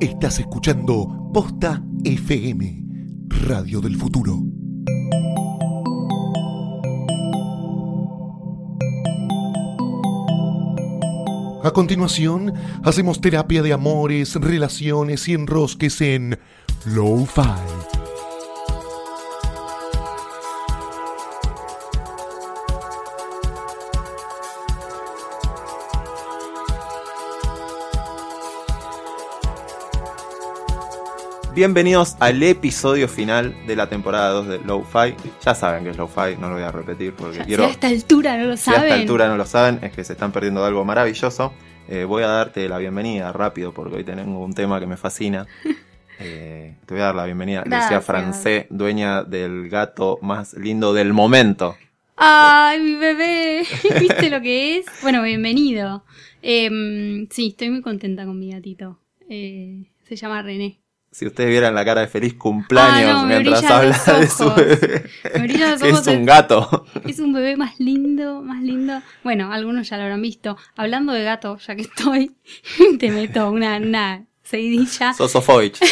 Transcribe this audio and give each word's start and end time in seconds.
Estás 0.00 0.38
escuchando 0.38 1.30
Posta 1.32 1.82
FM, 2.04 2.84
Radio 3.28 3.80
del 3.80 3.96
Futuro. 3.96 4.42
A 11.64 11.70
continuación, 11.70 12.52
hacemos 12.84 13.22
terapia 13.22 13.62
de 13.62 13.72
amores, 13.72 14.34
relaciones 14.34 15.26
y 15.28 15.32
enrosques 15.32 16.02
en 16.02 16.38
Lo-Fi. 16.84 18.05
Bienvenidos 31.56 32.18
al 32.20 32.42
episodio 32.42 33.08
final 33.08 33.56
de 33.66 33.76
la 33.76 33.88
temporada 33.88 34.28
2 34.28 34.46
de 34.46 34.58
Lo-Fi. 34.58 35.14
Ya 35.42 35.54
saben 35.54 35.84
que 35.84 35.90
es 35.90 35.96
Lo-Fi, 35.96 36.36
no 36.38 36.50
lo 36.50 36.56
voy 36.56 36.64
a 36.64 36.70
repetir 36.70 37.14
porque 37.14 37.38
quiero. 37.38 37.62
Si 37.62 37.70
a 37.70 37.72
esta 37.72 37.86
altura 37.88 38.36
no 38.36 38.44
lo 38.44 38.58
Si 38.58 38.64
saben. 38.64 38.82
a 38.82 38.84
esta 38.84 38.94
altura 38.96 39.28
no 39.28 39.38
lo 39.38 39.46
saben, 39.46 39.78
es 39.82 39.90
que 39.92 40.04
se 40.04 40.12
están 40.12 40.32
perdiendo 40.32 40.60
de 40.60 40.66
algo 40.66 40.84
maravilloso. 40.84 41.54
Eh, 41.88 42.04
voy 42.04 42.24
a 42.24 42.26
darte 42.26 42.68
la 42.68 42.76
bienvenida 42.76 43.32
rápido 43.32 43.72
porque 43.72 43.96
hoy 43.96 44.04
tengo 44.04 44.44
un 44.44 44.52
tema 44.52 44.78
que 44.78 44.86
me 44.86 44.98
fascina. 44.98 45.46
Eh, 46.18 46.76
te 46.86 46.94
voy 46.94 47.02
a 47.02 47.06
dar 47.06 47.14
la 47.14 47.26
bienvenida. 47.26 47.60
Lucía 47.60 47.78
Gracias. 47.78 48.04
Francé, 48.06 48.66
dueña 48.70 49.22
del 49.22 49.68
gato 49.68 50.18
más 50.22 50.54
lindo 50.54 50.94
del 50.94 51.12
momento. 51.12 51.76
¡Ay, 52.16 52.80
mi 52.80 52.94
bebé! 52.94 53.66
¿Viste 54.00 54.30
lo 54.30 54.40
que 54.40 54.78
es? 54.78 54.86
Bueno, 55.02 55.22
bienvenido. 55.22 56.04
Em, 56.40 57.28
sí, 57.28 57.48
estoy 57.48 57.68
muy 57.68 57.82
contenta 57.82 58.24
con 58.24 58.38
mi 58.38 58.50
gatito. 58.50 58.98
Eh, 59.28 59.90
se 60.08 60.16
llama 60.16 60.40
René. 60.40 60.78
Si 61.16 61.24
ustedes 61.24 61.48
vieran 61.48 61.74
la 61.74 61.82
cara 61.82 62.02
de 62.02 62.08
feliz 62.08 62.34
cumpleaños 62.34 63.10
Ah, 63.10 63.22
no, 63.22 63.24
mientras 63.24 63.64
habla 63.64 63.98
de 64.18 64.28
su 64.28 64.52
bebé, 64.52 65.08
Me 65.34 65.46
es 65.88 66.06
un 66.08 66.26
gato. 66.26 66.84
Es 67.06 67.20
un 67.20 67.32
bebé 67.32 67.56
más 67.56 67.80
lindo, 67.80 68.42
más 68.42 68.62
lindo. 68.62 69.00
Bueno, 69.24 69.50
algunos 69.50 69.88
ya 69.88 69.96
lo 69.96 70.02
habrán 70.02 70.20
visto. 70.20 70.58
Hablando 70.76 71.14
de 71.14 71.24
gato, 71.24 71.56
ya 71.56 71.74
que 71.74 71.80
estoy, 71.80 72.36
te 72.98 73.10
meto 73.10 73.50
una, 73.50 73.78
una 73.78 74.26
seguidilla. 74.42 75.14
Sosofovich. 75.14 75.80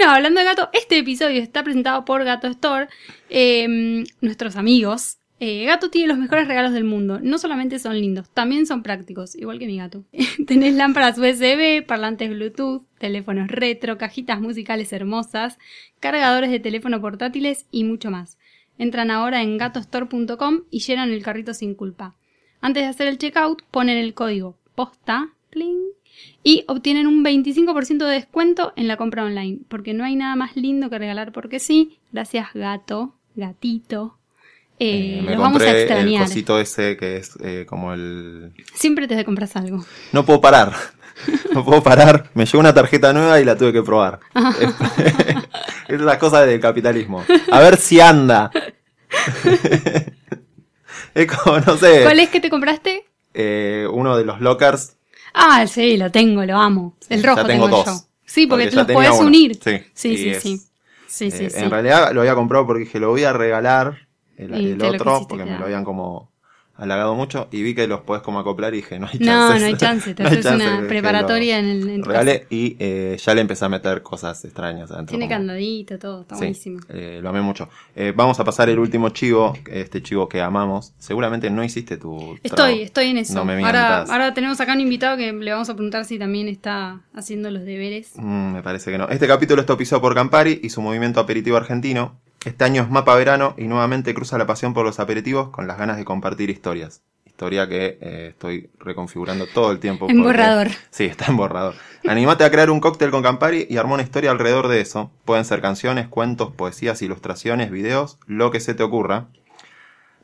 No, 0.00 0.10
hablando 0.10 0.40
de 0.40 0.44
gato, 0.46 0.70
este 0.72 0.98
episodio 0.98 1.40
está 1.40 1.62
presentado 1.62 2.04
por 2.04 2.24
Gato 2.24 2.48
Store, 2.48 2.88
eh, 3.30 4.04
nuestros 4.20 4.56
amigos. 4.56 5.18
Eh, 5.40 5.64
gato 5.64 5.90
tiene 5.90 6.08
los 6.08 6.18
mejores 6.18 6.46
regalos 6.46 6.72
del 6.72 6.84
mundo. 6.84 7.18
No 7.20 7.38
solamente 7.38 7.78
son 7.78 8.00
lindos, 8.00 8.30
también 8.30 8.66
son 8.66 8.82
prácticos, 8.82 9.34
igual 9.34 9.58
que 9.58 9.66
mi 9.66 9.78
gato. 9.78 10.04
Tenés 10.46 10.74
lámparas 10.74 11.18
USB, 11.18 11.84
parlantes 11.84 12.30
Bluetooth, 12.30 12.84
teléfonos 12.98 13.48
retro, 13.48 13.98
cajitas 13.98 14.40
musicales 14.40 14.92
hermosas, 14.92 15.58
cargadores 16.00 16.50
de 16.50 16.60
teléfono 16.60 17.00
portátiles 17.00 17.66
y 17.70 17.84
mucho 17.84 18.10
más. 18.10 18.38
Entran 18.78 19.10
ahora 19.10 19.42
en 19.42 19.58
gatostore.com 19.58 20.62
y 20.70 20.80
llenan 20.80 21.12
el 21.12 21.22
carrito 21.22 21.54
sin 21.54 21.74
culpa. 21.74 22.16
Antes 22.60 22.84
de 22.84 22.88
hacer 22.88 23.08
el 23.08 23.18
checkout, 23.18 23.62
ponen 23.70 23.98
el 23.98 24.14
código 24.14 24.56
POSTA 24.74 25.34
cling, 25.50 25.94
y 26.42 26.64
obtienen 26.68 27.06
un 27.06 27.24
25% 27.24 28.06
de 28.06 28.14
descuento 28.14 28.72
en 28.76 28.88
la 28.88 28.96
compra 28.96 29.24
online, 29.24 29.60
porque 29.68 29.94
no 29.94 30.04
hay 30.04 30.16
nada 30.16 30.36
más 30.36 30.56
lindo 30.56 30.90
que 30.90 30.98
regalar 30.98 31.32
porque 31.32 31.58
sí. 31.58 31.98
Gracias 32.12 32.52
gato, 32.54 33.14
gatito. 33.34 34.18
Eh, 34.78 35.18
Eh, 35.18 35.22
me 35.22 35.32
los 35.32 35.40
vamos 35.40 35.62
a 35.62 35.64
compré 35.64 35.70
el 35.70 35.76
extrañar. 35.88 36.22
cosito 36.26 36.58
ese 36.60 36.96
que 36.96 37.16
es 37.18 37.30
eh, 37.42 37.64
como 37.68 37.92
el... 37.92 38.52
Siempre 38.74 39.06
te 39.06 39.24
compras 39.24 39.54
algo. 39.56 39.84
No 40.12 40.24
puedo 40.24 40.40
parar. 40.40 40.72
No 41.54 41.64
puedo 41.64 41.80
parar. 41.80 42.28
Me 42.34 42.44
llegó 42.44 42.58
una 42.58 42.74
tarjeta 42.74 43.12
nueva 43.12 43.38
y 43.40 43.44
la 43.44 43.56
tuve 43.56 43.72
que 43.72 43.84
probar. 43.84 44.18
es 45.88 46.00
la 46.00 46.18
cosa 46.18 46.44
del 46.44 46.58
capitalismo. 46.58 47.24
A 47.52 47.60
ver 47.60 47.76
si 47.76 48.00
anda. 48.00 48.50
es 51.14 51.26
como, 51.26 51.58
no 51.60 51.76
sé. 51.76 52.02
¿Cuál 52.02 52.20
es 52.20 52.28
que 52.30 52.40
te 52.40 52.50
compraste? 52.50 53.04
eh, 53.32 53.86
uno 53.90 54.16
de 54.16 54.24
los 54.24 54.40
lockers. 54.40 54.96
Ah, 55.32 55.66
sí, 55.66 55.96
lo 55.96 56.10
tengo, 56.10 56.44
lo 56.44 56.56
amo. 56.58 56.96
El 57.08 57.22
rojo 57.22 57.42
Ya 57.42 57.46
tengo 57.46 57.64
tengo, 57.66 57.76
dos. 57.78 57.86
yo. 57.86 57.92
Sí, 58.26 58.46
porque, 58.46 58.64
Porque 58.64 58.76
ya 58.76 58.82
los 58.82 58.92
podés 58.92 59.10
uno. 59.18 59.26
unir. 59.28 59.58
Sí, 59.62 59.78
sí, 59.94 60.16
sí, 60.16 60.28
es- 60.30 60.42
sí. 60.42 60.60
Sí. 61.30 61.48
En 61.54 61.70
realidad 61.70 62.12
lo 62.12 62.20
había 62.22 62.34
comprado 62.34 62.66
porque 62.66 62.84
dije, 62.84 62.98
lo 62.98 63.10
voy 63.10 63.22
a 63.24 63.32
regalar 63.32 64.03
el, 64.36 64.82
otro, 64.82 65.26
porque 65.28 65.44
me 65.44 65.58
lo 65.58 65.64
habían 65.64 65.84
como 65.84 66.32
halagado 66.76 67.14
mucho 67.14 67.46
y 67.52 67.62
vi 67.62 67.72
que 67.72 67.86
los 67.86 68.00
podés 68.00 68.20
como 68.22 68.40
acoplar 68.40 68.74
y 68.74 68.78
dije, 68.78 68.98
no 68.98 69.06
hay 69.06 69.20
No, 69.20 69.26
chance. 69.26 69.60
no 69.60 69.66
hay 69.66 69.76
chance. 69.76 70.12
Te 70.12 70.24
haces 70.24 70.44
una 70.44 70.84
preparatoria 70.88 71.60
en 71.60 71.66
el 71.66 71.88
en 71.88 72.02
tu 72.02 72.08
Regalé 72.08 72.48
y 72.50 72.74
eh, 72.80 73.16
ya 73.24 73.32
le 73.32 73.42
empecé 73.42 73.64
a 73.64 73.68
meter 73.68 74.02
cosas 74.02 74.44
extrañas 74.44 74.90
adentro. 74.90 75.12
Tiene 75.16 75.26
como- 75.26 75.38
candadito, 75.38 76.00
todo, 76.00 76.22
está 76.22 76.34
Sí, 76.34 76.40
buenísimo. 76.40 76.80
eh, 76.88 77.20
lo 77.22 77.28
amé 77.28 77.42
mucho. 77.42 77.68
Eh, 77.94 78.12
vamos 78.16 78.40
a 78.40 78.44
pasar 78.44 78.68
el 78.70 78.80
último 78.80 79.10
chivo, 79.10 79.56
este 79.70 80.02
chivo 80.02 80.28
que 80.28 80.40
amamos. 80.40 80.94
Seguramente 80.98 81.48
no 81.48 81.62
hiciste 81.62 81.96
tu. 81.96 82.36
Estoy, 82.42 82.82
estoy 82.82 83.10
en 83.10 83.18
eso. 83.18 83.34
No 83.34 83.44
me 83.44 83.64
ahora, 83.64 84.02
ahora 84.02 84.34
tenemos 84.34 84.60
acá 84.60 84.72
un 84.74 84.80
invitado 84.80 85.16
que 85.16 85.32
le 85.32 85.52
vamos 85.52 85.68
a 85.70 85.74
preguntar 85.74 86.04
si 86.04 86.18
también 86.18 86.48
está 86.48 87.02
haciendo 87.14 87.52
los 87.52 87.64
deberes. 87.64 88.14
Mm, 88.16 88.52
me 88.54 88.62
parece 88.64 88.90
que 88.90 88.98
no. 88.98 89.08
Este 89.10 89.28
capítulo 89.28 89.60
está 89.60 89.74
auspiciado 89.74 90.00
por 90.00 90.12
Campari 90.16 90.58
y 90.64 90.70
su 90.70 90.82
movimiento 90.82 91.20
aperitivo 91.20 91.56
argentino. 91.56 92.18
Este 92.44 92.64
año 92.64 92.82
es 92.82 92.90
mapa 92.90 93.14
verano 93.14 93.54
y 93.56 93.64
nuevamente 93.64 94.12
cruza 94.14 94.36
la 94.38 94.46
pasión 94.46 94.74
por 94.74 94.84
los 94.84 95.00
aperitivos 95.00 95.48
con 95.48 95.66
las 95.66 95.78
ganas 95.78 95.96
de 95.96 96.04
compartir 96.04 96.50
historias. 96.50 97.02
Historia 97.24 97.66
que 97.68 97.98
eh, 98.00 98.26
estoy 98.30 98.70
reconfigurando 98.78 99.46
todo 99.46 99.72
el 99.72 99.80
tiempo. 99.80 100.06
En 100.10 100.16
porque- 100.22 100.28
borrador. 100.38 100.68
Sí, 100.90 101.04
está 101.04 101.26
en 101.28 101.36
borrador. 101.36 101.74
Animate 102.06 102.44
a 102.44 102.50
crear 102.50 102.70
un 102.70 102.80
cóctel 102.80 103.10
con 103.10 103.22
Campari 103.22 103.66
y 103.68 103.76
arma 103.78 103.94
una 103.94 104.02
historia 104.02 104.30
alrededor 104.30 104.68
de 104.68 104.80
eso. 104.80 105.10
Pueden 105.24 105.44
ser 105.44 105.60
canciones, 105.62 106.06
cuentos, 106.08 106.52
poesías, 106.52 107.00
ilustraciones, 107.02 107.70
videos, 107.70 108.18
lo 108.26 108.50
que 108.50 108.60
se 108.60 108.74
te 108.74 108.82
ocurra. 108.82 109.28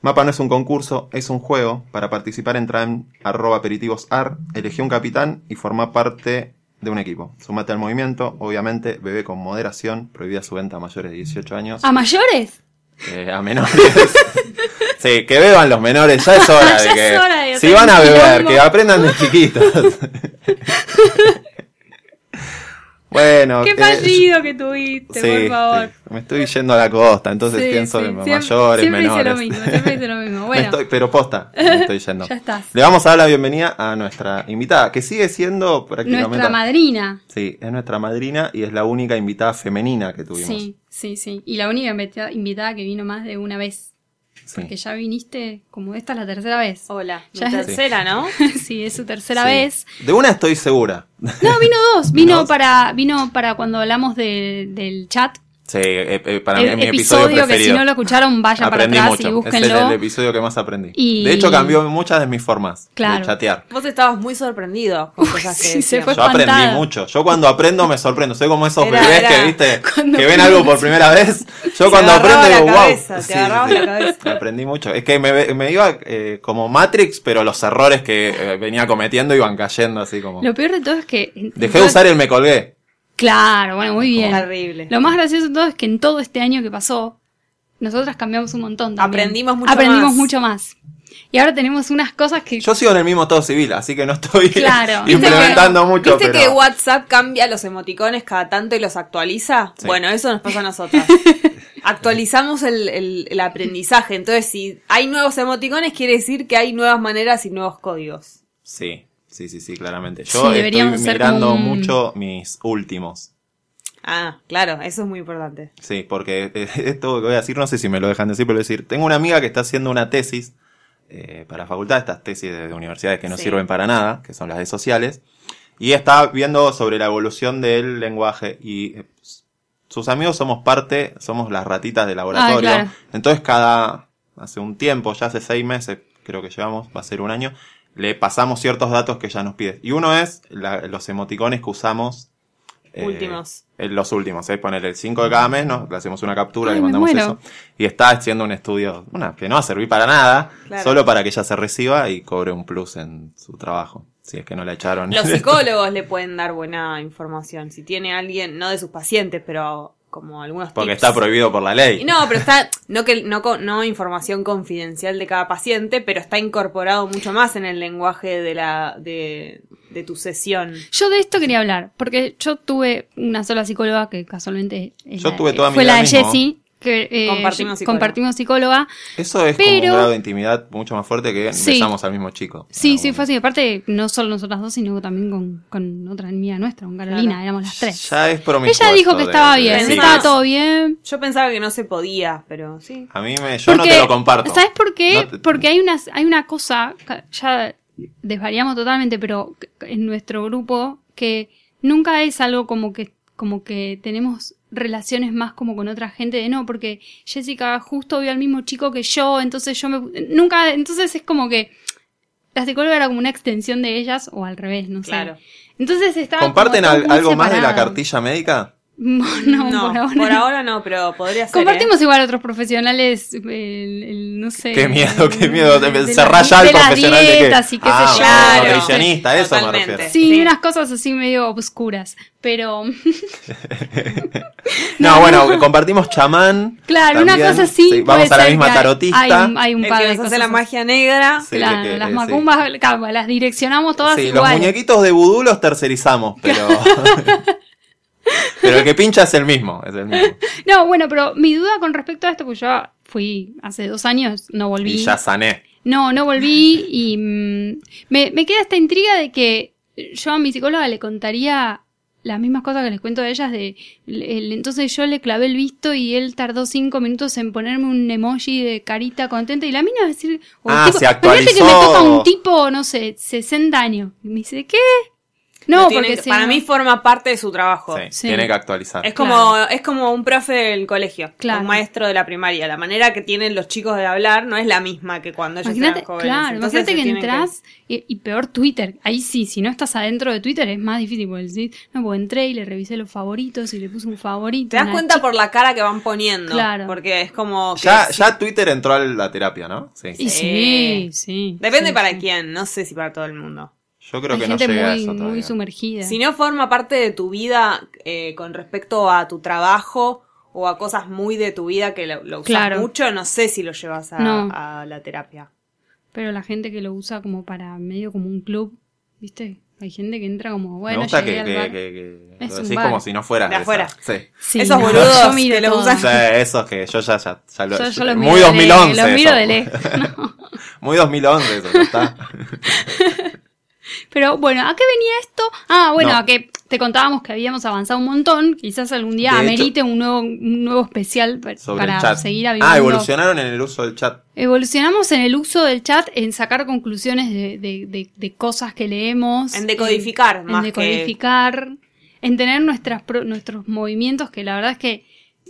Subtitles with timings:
[0.02, 1.84] Mapa no es un concurso, es un juego.
[1.90, 7.34] Para participar entra en arroba aperitivosar, elegí un capitán y forma parte de un equipo.
[7.44, 11.84] Sumate al movimiento, obviamente, bebé con moderación, prohibida su venta a mayores de 18 años.
[11.84, 12.62] ¿A mayores?
[13.08, 13.72] Eh, a menores.
[14.98, 17.18] sí, que beban los menores, ya es hora Ya de es que.
[17.18, 19.64] hora de si van a beber, que aprendan de chiquitos.
[23.10, 23.64] bueno.
[23.64, 25.88] ¡Qué fallido que tuviste, Sí, por favor!
[25.88, 28.44] sí, me estoy yendo a la costa, entonces Sí, pienso en mayores,
[28.80, 29.22] siempre menores.
[29.22, 30.46] hice lo mismo, siempre hice lo mismo.
[30.50, 32.26] Bueno, estoy- pero posta, me estoy yendo.
[32.26, 32.64] ya estás.
[32.72, 36.28] Le vamos a dar la bienvenida a nuestra invitada, que sigue siendo prácticamente.
[36.28, 37.20] Nuestra madrina.
[37.28, 40.46] Sí, es nuestra madrina y es la única invitada femenina que tuvimos.
[40.48, 41.42] Sí, sí, sí.
[41.46, 43.89] Y la única invita- invitada que vino más de una vez.
[44.50, 44.60] Sí.
[44.62, 46.84] Porque ya viniste, como esta es la tercera vez.
[46.88, 48.26] Hola, mi Ya es- tercera, ¿no?
[48.64, 49.48] sí, es su tercera Sí.
[49.48, 49.86] vez.
[50.04, 51.06] De una estoy segura.
[51.20, 51.30] No,
[51.60, 52.10] vino dos.
[52.12, 52.48] Vino ¿Dos?
[52.48, 55.36] para, vino para cuando hablamos de- del chat.
[55.70, 57.78] Sí, eh, eh, para mí el es mi episodio, episodio que si preferido.
[57.78, 59.42] no lo escucharon, vayan aprendí para atrás mucho.
[59.44, 60.90] y Es el, episodio que más aprendí.
[60.96, 63.20] Y- De hecho, cambió muchas de mis formas Claro.
[63.20, 63.64] de chatear.
[63.70, 67.06] Vos estabas muy sorprendido con cosas que sí, se fue Yo aprendí mucho.
[67.06, 68.34] Yo cuando aprendo me sorprendo.
[68.34, 70.80] Soy como esos Era- bebés era- que, viste, Cuando que ven algo por sí.
[70.80, 71.46] primera vez.
[71.78, 73.22] Yo Se cuando aprendo digo, wow.
[73.26, 74.32] te agarrabas la cabeza.
[74.32, 74.92] Aprendí mucho.
[74.92, 79.36] Es que me, me iba eh, como Matrix, pero los errores que eh, venía cometiendo
[79.36, 80.42] iban cayendo así como...
[80.42, 81.32] Lo peor de todo es que.
[81.54, 82.74] Dejé de usar el me colgué.
[83.20, 84.32] Claro, bueno, muy bien.
[84.32, 84.88] Terrible.
[84.90, 87.20] Lo más gracioso de todo es que en todo este año que pasó,
[87.78, 89.20] nosotras cambiamos un montón también.
[89.24, 90.14] Aprendimos mucho Aprendimos más.
[90.14, 90.76] mucho más.
[91.30, 92.60] Y ahora tenemos unas cosas que.
[92.60, 95.04] Yo sigo en el mismo estado civil, así que no estoy Claro.
[95.04, 96.16] ¿Viste implementando mucho.
[96.16, 96.38] ¿Viste pero...
[96.40, 99.74] que WhatsApp cambia los emoticones cada tanto y los actualiza?
[99.78, 99.86] Sí.
[99.86, 101.06] Bueno, eso nos pasa a nosotras.
[101.82, 104.14] Actualizamos el, el- el aprendizaje.
[104.14, 108.40] Entonces, si hay nuevos emoticones, quiere decir que hay nuevas maneras y nuevos códigos.
[108.62, 110.24] Sí, sí, sí, sí, claramente.
[110.24, 113.32] Sí, Yo estoy mirando un- mucho mis últimos.
[114.02, 115.72] Ah, claro, eso es muy importante.
[115.80, 118.54] Sí, porque esto que voy a decir, no sé si me lo dejan decir, pero
[118.56, 120.54] voy a decir, tengo una amiga que está haciendo una tesis
[121.10, 123.42] eh, para la facultad, estas tesis de, de universidades que no Sí.
[123.44, 125.20] sirven para nada, que son las de sociales,
[125.78, 129.04] y está viendo sobre la evolución del lenguaje y eh,
[129.88, 132.90] sus amigos somos parte, somos las ratitas de laboratorio, Ah, claro.
[133.12, 137.20] entonces cada, hace un tiempo, ya hace seis meses, creo que llevamos, va a ser
[137.20, 137.52] un año,
[137.94, 139.80] le pasamos ciertos datos que ella nos pide.
[139.82, 142.28] Y uno es la- los emoticones que usamos.
[142.92, 143.66] eh, Últimos.
[143.78, 145.86] en los últimos, es poner el 5 de cada mes, ¿no?
[145.88, 147.38] le hacemos una captura, Ay, le mandamos eso.
[147.78, 150.82] Y está haciendo un estudio, una, que no va a servir para nada, Claro.
[150.82, 154.06] solo para que ella se reciba y cobre un plus en su trabajo.
[154.22, 155.10] Si es que no la echaron.
[155.10, 157.70] Los psicólogos le pueden dar buena información.
[157.70, 161.02] Si tiene alguien, no de sus pacientes, pero como algunos Porque tips.
[161.04, 162.00] está prohibido por la ley.
[162.00, 166.20] Y No, pero está, no que no, co- no información confidencial de cada paciente, pero
[166.20, 170.74] está incorporado mucho más en el lenguaje de la, de, de tu sesión.
[170.92, 175.36] Yo de esto quería hablar, porque yo tuve una sola psicóloga que casualmente Yo la-
[175.36, 176.08] tuve toda mi fue vida la de.
[176.08, 177.98] Jessie, que eh, Compartimos psicóloga.
[177.98, 178.88] compartimos psicóloga.
[179.16, 181.72] Eso es como Pero- un grado de intimidad mucho más fuerte que Sí.
[181.72, 182.66] besamos al mismo chico.
[182.70, 183.36] Sí, sí, fue así.
[183.36, 187.42] Aparte, no solo nosotras dos, sino también con, con otra amiga nuestra, con Carolina, Claro.
[187.42, 188.08] éramos las tres.
[188.10, 189.92] Ya es Ella dijo que de- estaba de- bien, sí.
[189.92, 190.98] estaba todo bien.
[191.04, 193.06] Yo pensaba que no se podía, pero sí.
[193.12, 194.52] A mí me, yo no te lo comparto.
[194.54, 195.14] ¿Sabes por qué?
[195.14, 196.94] No te- Porque hay una, hay una cosa,
[197.30, 197.74] ya
[198.22, 201.50] desvariamos totalmente, pero en nuestro grupo, que
[201.82, 206.48] nunca es algo como que, como que tenemos relaciones más como con otra gente de
[206.48, 211.14] no, porque Jessica justo vio al mismo chico que yo, entonces yo me, nunca, entonces
[211.14, 211.70] es como que
[212.54, 215.10] la psicóloga era como una extensión de ellas, o al revés, no sé.
[215.10, 215.36] Claro.
[215.78, 218.74] Entonces estaba ¿Comparten al- algo más de la cartilla médica?
[219.02, 219.24] No,
[219.70, 220.62] no, por ahora.
[220.62, 221.54] no, pero podría ser.
[221.54, 222.04] Compartimos ¿eh?
[222.04, 224.72] igual otros profesionales, el, el- no sé.
[224.72, 225.80] Qué miedo, qué miedo.
[225.80, 228.14] de- de Cerrar la- ya el de las profesional de y qué Ah.
[228.16, 228.64] Claro.
[228.76, 230.02] nutricionista, eso me refiero.
[230.10, 230.40] Sí, Sí.
[230.42, 232.16] unas cosas así medio obscuras.
[232.42, 232.84] Pero,
[234.98, 236.78] No, bueno, compartimos chamán.
[236.86, 237.88] claro, una cosa así.
[237.90, 239.20] Sí, vamos puede a la misma que hay- tarotista.
[239.20, 240.32] Hay, un- hay un El par que de cosas.
[240.32, 241.40] hace la magia negra.
[241.40, 242.14] Sí, Claro, que- las sí.
[242.14, 246.68] macumbas, claro, las direccionamos todas Sí, los muñequitos de vudú los tercerizamos, pero.
[248.60, 250.26] Pero el que pincha es el mismo, es el mismo.
[250.66, 254.46] No, bueno, pero mi duda con respecto a esto, pues yo fui hace dos años,
[254.50, 254.92] no volví.
[254.92, 255.62] Y ya sané.
[255.84, 257.80] No, no volví y mm,
[258.10, 259.74] me, me queda esta intriga de que
[260.14, 261.80] yo a mi psicóloga le contaría
[262.22, 265.56] las mismas cosas que les cuento a ellas de el- entonces yo le clavé el
[265.56, 269.82] visto y él tardó cinco minutos en ponerme un emoji de carita contenta y la
[269.82, 271.86] mina va a decir o el Ah, tipo- se imagínate que me actualizó.
[271.86, 274.76] toca un tipo no sé 60 años y me dice ¿qué?
[275.70, 277.96] No, Lo tiene porque que- si para no- mí forma parte de su trabajo.
[277.96, 278.28] Sí, Sí.
[278.28, 279.06] tiene que actualizar.
[279.06, 281.60] Es como, es como un profe del colegio, Claro.
[281.60, 282.66] un maestro de la primaria.
[282.68, 285.68] La manera que tienen los chicos de hablar no es la misma que cuando ellos
[285.76, 286.24] Imagínate, eran jóvenes.
[286.32, 288.98] claro, Entonces imagínate se que tienen entras y, y peor Twitter.
[289.02, 292.20] Ahí sí, si no estás adentro de Twitter es más difícil porque decís, no, pues
[292.20, 294.70] entré y le revisé los favoritos y le puse un favorito.
[294.70, 295.22] Te das una cuenta chica.
[295.26, 296.52] por la cara que van poniendo.
[296.52, 296.86] Claro.
[296.86, 297.74] Porque es como.
[297.76, 299.92] que Ya, ya Twitter entró a la terapia, ¿no?
[299.94, 300.08] Sí.
[300.18, 301.56] Y sí, sí.
[301.60, 302.16] Depende sí, para sí.
[302.18, 303.72] quién, no sé si para todo el mundo.
[304.12, 306.02] Yo creo Hay que no gente llegué a muy, eso muy sumergida.
[306.02, 310.78] Si no forma parte de tu vida eh, con respecto a tu trabajo o a
[310.78, 312.80] cosas muy de tu vida que lo, lo usas Claro.
[312.80, 314.48] mucho, no sé si lo llevas a, No.
[314.52, 315.50] a la terapia.
[316.12, 318.76] Pero la gente que lo usa como para medio como un club,
[319.20, 319.60] ¿viste?
[319.80, 321.66] Hay gente que entra como, bueno, Me gusta que, al que, bar.
[321.70, 321.72] que,
[322.38, 323.86] que Es lo decís como si no fueras De afuera.
[324.00, 324.12] Sí.
[324.38, 325.98] Sí, Esos no, boludos yo miro que lo usan.
[325.98, 328.94] Sí, esos que yo ya, ya, ya lo, Yo, yo los muy miro de 2011.
[328.94, 329.80] lejos, los miro de lejos.
[330.18, 330.36] no.
[330.82, 332.16] Muy 2011 eso, ya está.
[334.12, 335.42] Pero bueno, ¿a qué venía esto?
[335.68, 336.16] Ah, bueno, No.
[336.18, 338.54] a que te contábamos que habíamos avanzado un montón.
[338.54, 342.18] Quizás algún día De hecho- amerite un nuevo, un nuevo especial Sobre para el chat.
[342.18, 342.66] seguir habiendo.
[342.66, 344.22] Ah, evolucionaron en el uso del chat.
[344.34, 348.88] Evolucionamos en el uso del chat, en sacar conclusiones de, de- de- de cosas que
[348.88, 349.54] leemos.
[349.54, 351.68] En decodificar, en, más en que- decodificar,
[352.22, 355.04] en tener nuestras pro- nuestros movimientos, que la verdad es que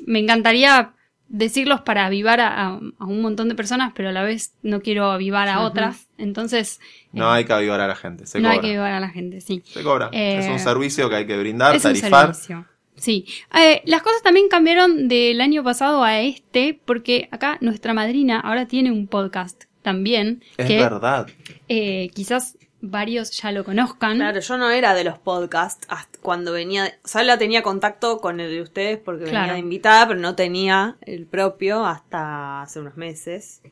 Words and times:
me 0.06 0.18
encantaría 0.18 0.92
decirlos 1.32 1.80
para 1.80 2.04
avivar 2.06 2.40
a, 2.40 2.48
a- 2.66 2.80
a 2.98 3.04
un 3.06 3.22
montón 3.22 3.48
de 3.48 3.54
personas, 3.54 3.92
pero 3.94 4.10
a 4.10 4.12
la 4.12 4.22
vez 4.22 4.52
no 4.62 4.80
quiero 4.82 5.10
avivar 5.10 5.48
a 5.48 5.60
otras. 5.60 6.08
Entonces, 6.18 6.80
No 7.12 7.30
hay 7.30 7.44
que 7.46 7.52
avivar 7.54 7.80
a 7.80 7.86
la 7.88 7.96
gente, 7.96 8.26
se 8.26 8.38
no 8.40 8.48
cobra. 8.48 8.54
hay 8.54 8.60
que 8.60 8.66
avivar 8.66 8.92
a 8.92 9.00
la 9.00 9.08
gente, 9.08 9.40
sí. 9.40 9.62
Se 9.64 9.82
cobra. 9.82 10.10
Eh, 10.12 10.38
es 10.40 10.48
un 10.48 10.58
servicio 10.58 11.08
que 11.08 11.14
hay 11.16 11.26
que 11.26 11.38
brindar, 11.38 11.74
Es 11.74 11.84
un 11.84 11.96
servicio. 11.96 12.66
Sí. 12.96 13.24
Eh, 13.58 13.80
las 13.86 14.02
cosas 14.02 14.22
también 14.22 14.48
cambiaron 14.48 15.08
del 15.08 15.40
año 15.40 15.64
pasado 15.64 16.02
a 16.04 16.20
este, 16.20 16.78
porque 16.84 17.28
acá 17.30 17.56
nuestra 17.62 17.94
madrina 17.94 18.38
ahora 18.40 18.66
tiene 18.66 18.92
un 18.92 19.06
podcast 19.06 19.64
también, 19.80 20.42
Es 20.58 20.66
que 20.66 20.76
verdad. 20.78 21.26
eh, 21.68 22.10
quizás 22.14 22.58
varios 22.80 23.30
ya 23.30 23.52
lo 23.52 23.64
conozcan. 23.64 24.16
Claro, 24.16 24.40
yo 24.40 24.56
no 24.58 24.70
era 24.70 24.94
de 24.94 25.04
los 25.04 25.18
podcasts 25.18 25.86
hasta 25.88 26.18
cuando 26.20 26.52
venía. 26.52 26.98
Solo 27.04 27.36
tenía 27.38 27.62
contacto 27.62 28.18
con 28.18 28.40
el 28.40 28.50
de 28.50 28.62
ustedes 28.62 28.98
porque 28.98 29.24
venía 29.24 29.52
de 29.52 29.58
invitada, 29.58 30.08
pero 30.08 30.20
no 30.20 30.34
tenía 30.34 30.96
el 31.02 31.26
propio 31.26 31.84
hasta 31.84 32.62
hace 32.62 32.80
unos 32.80 32.96
meses. 32.96 33.62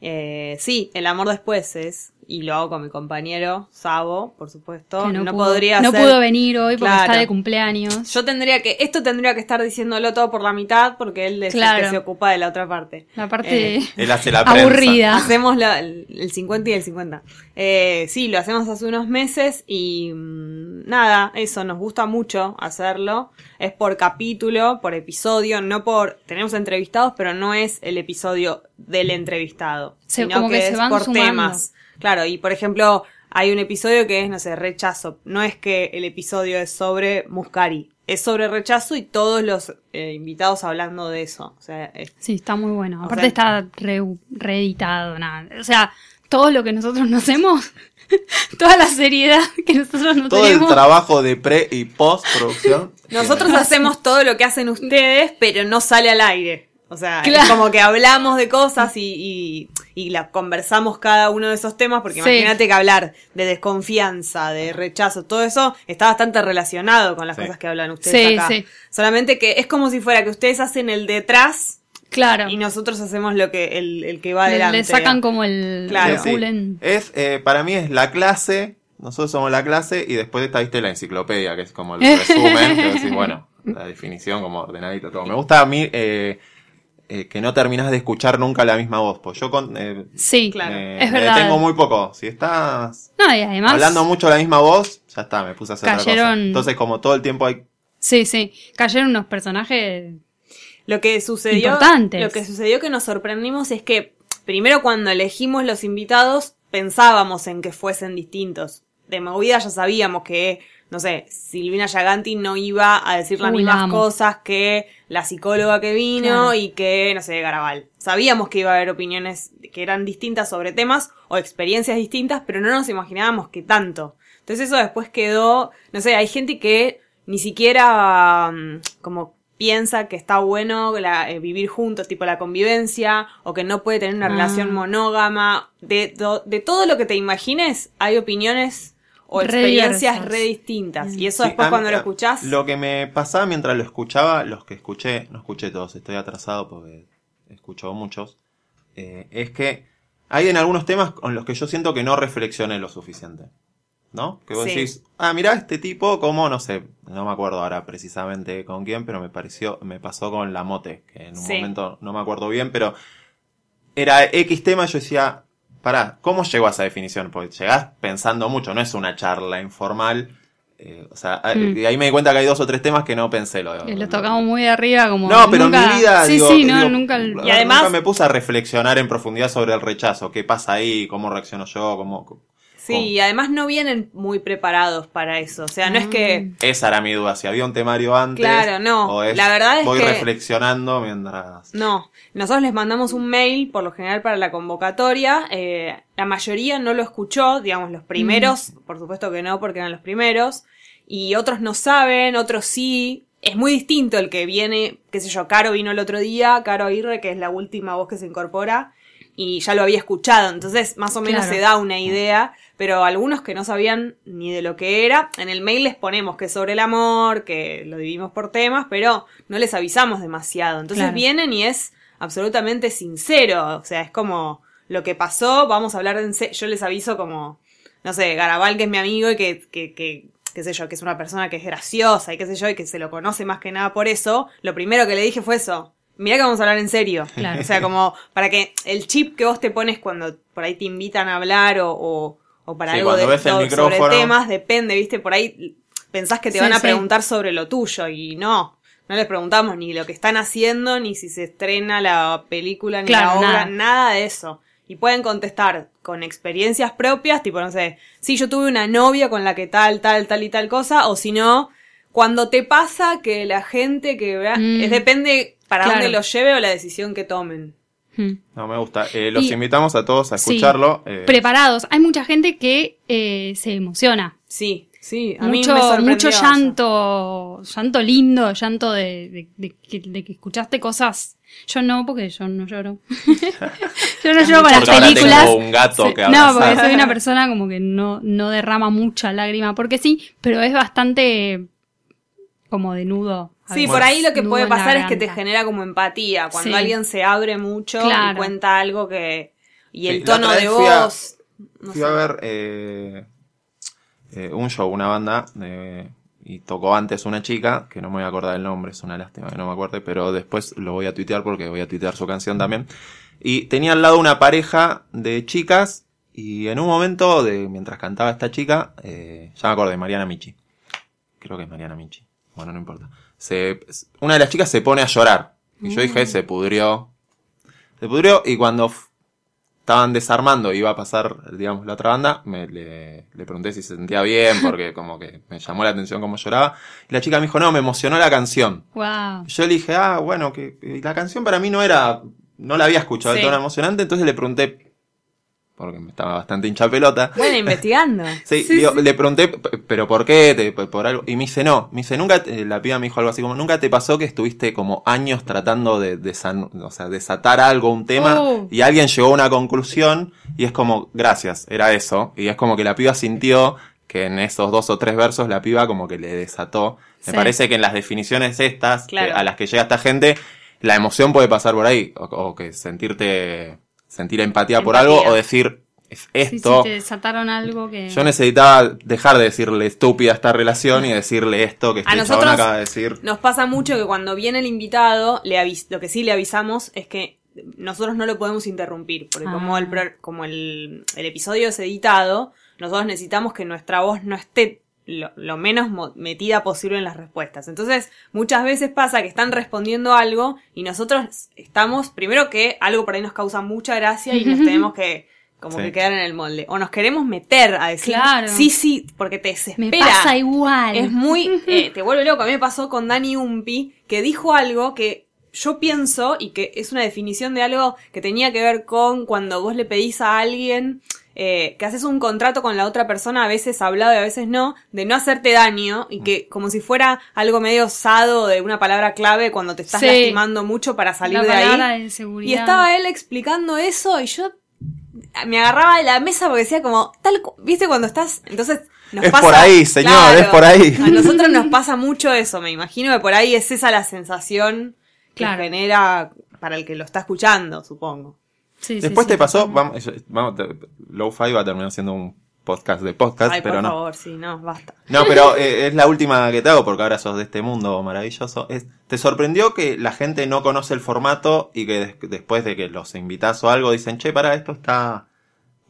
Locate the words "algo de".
242.98-243.24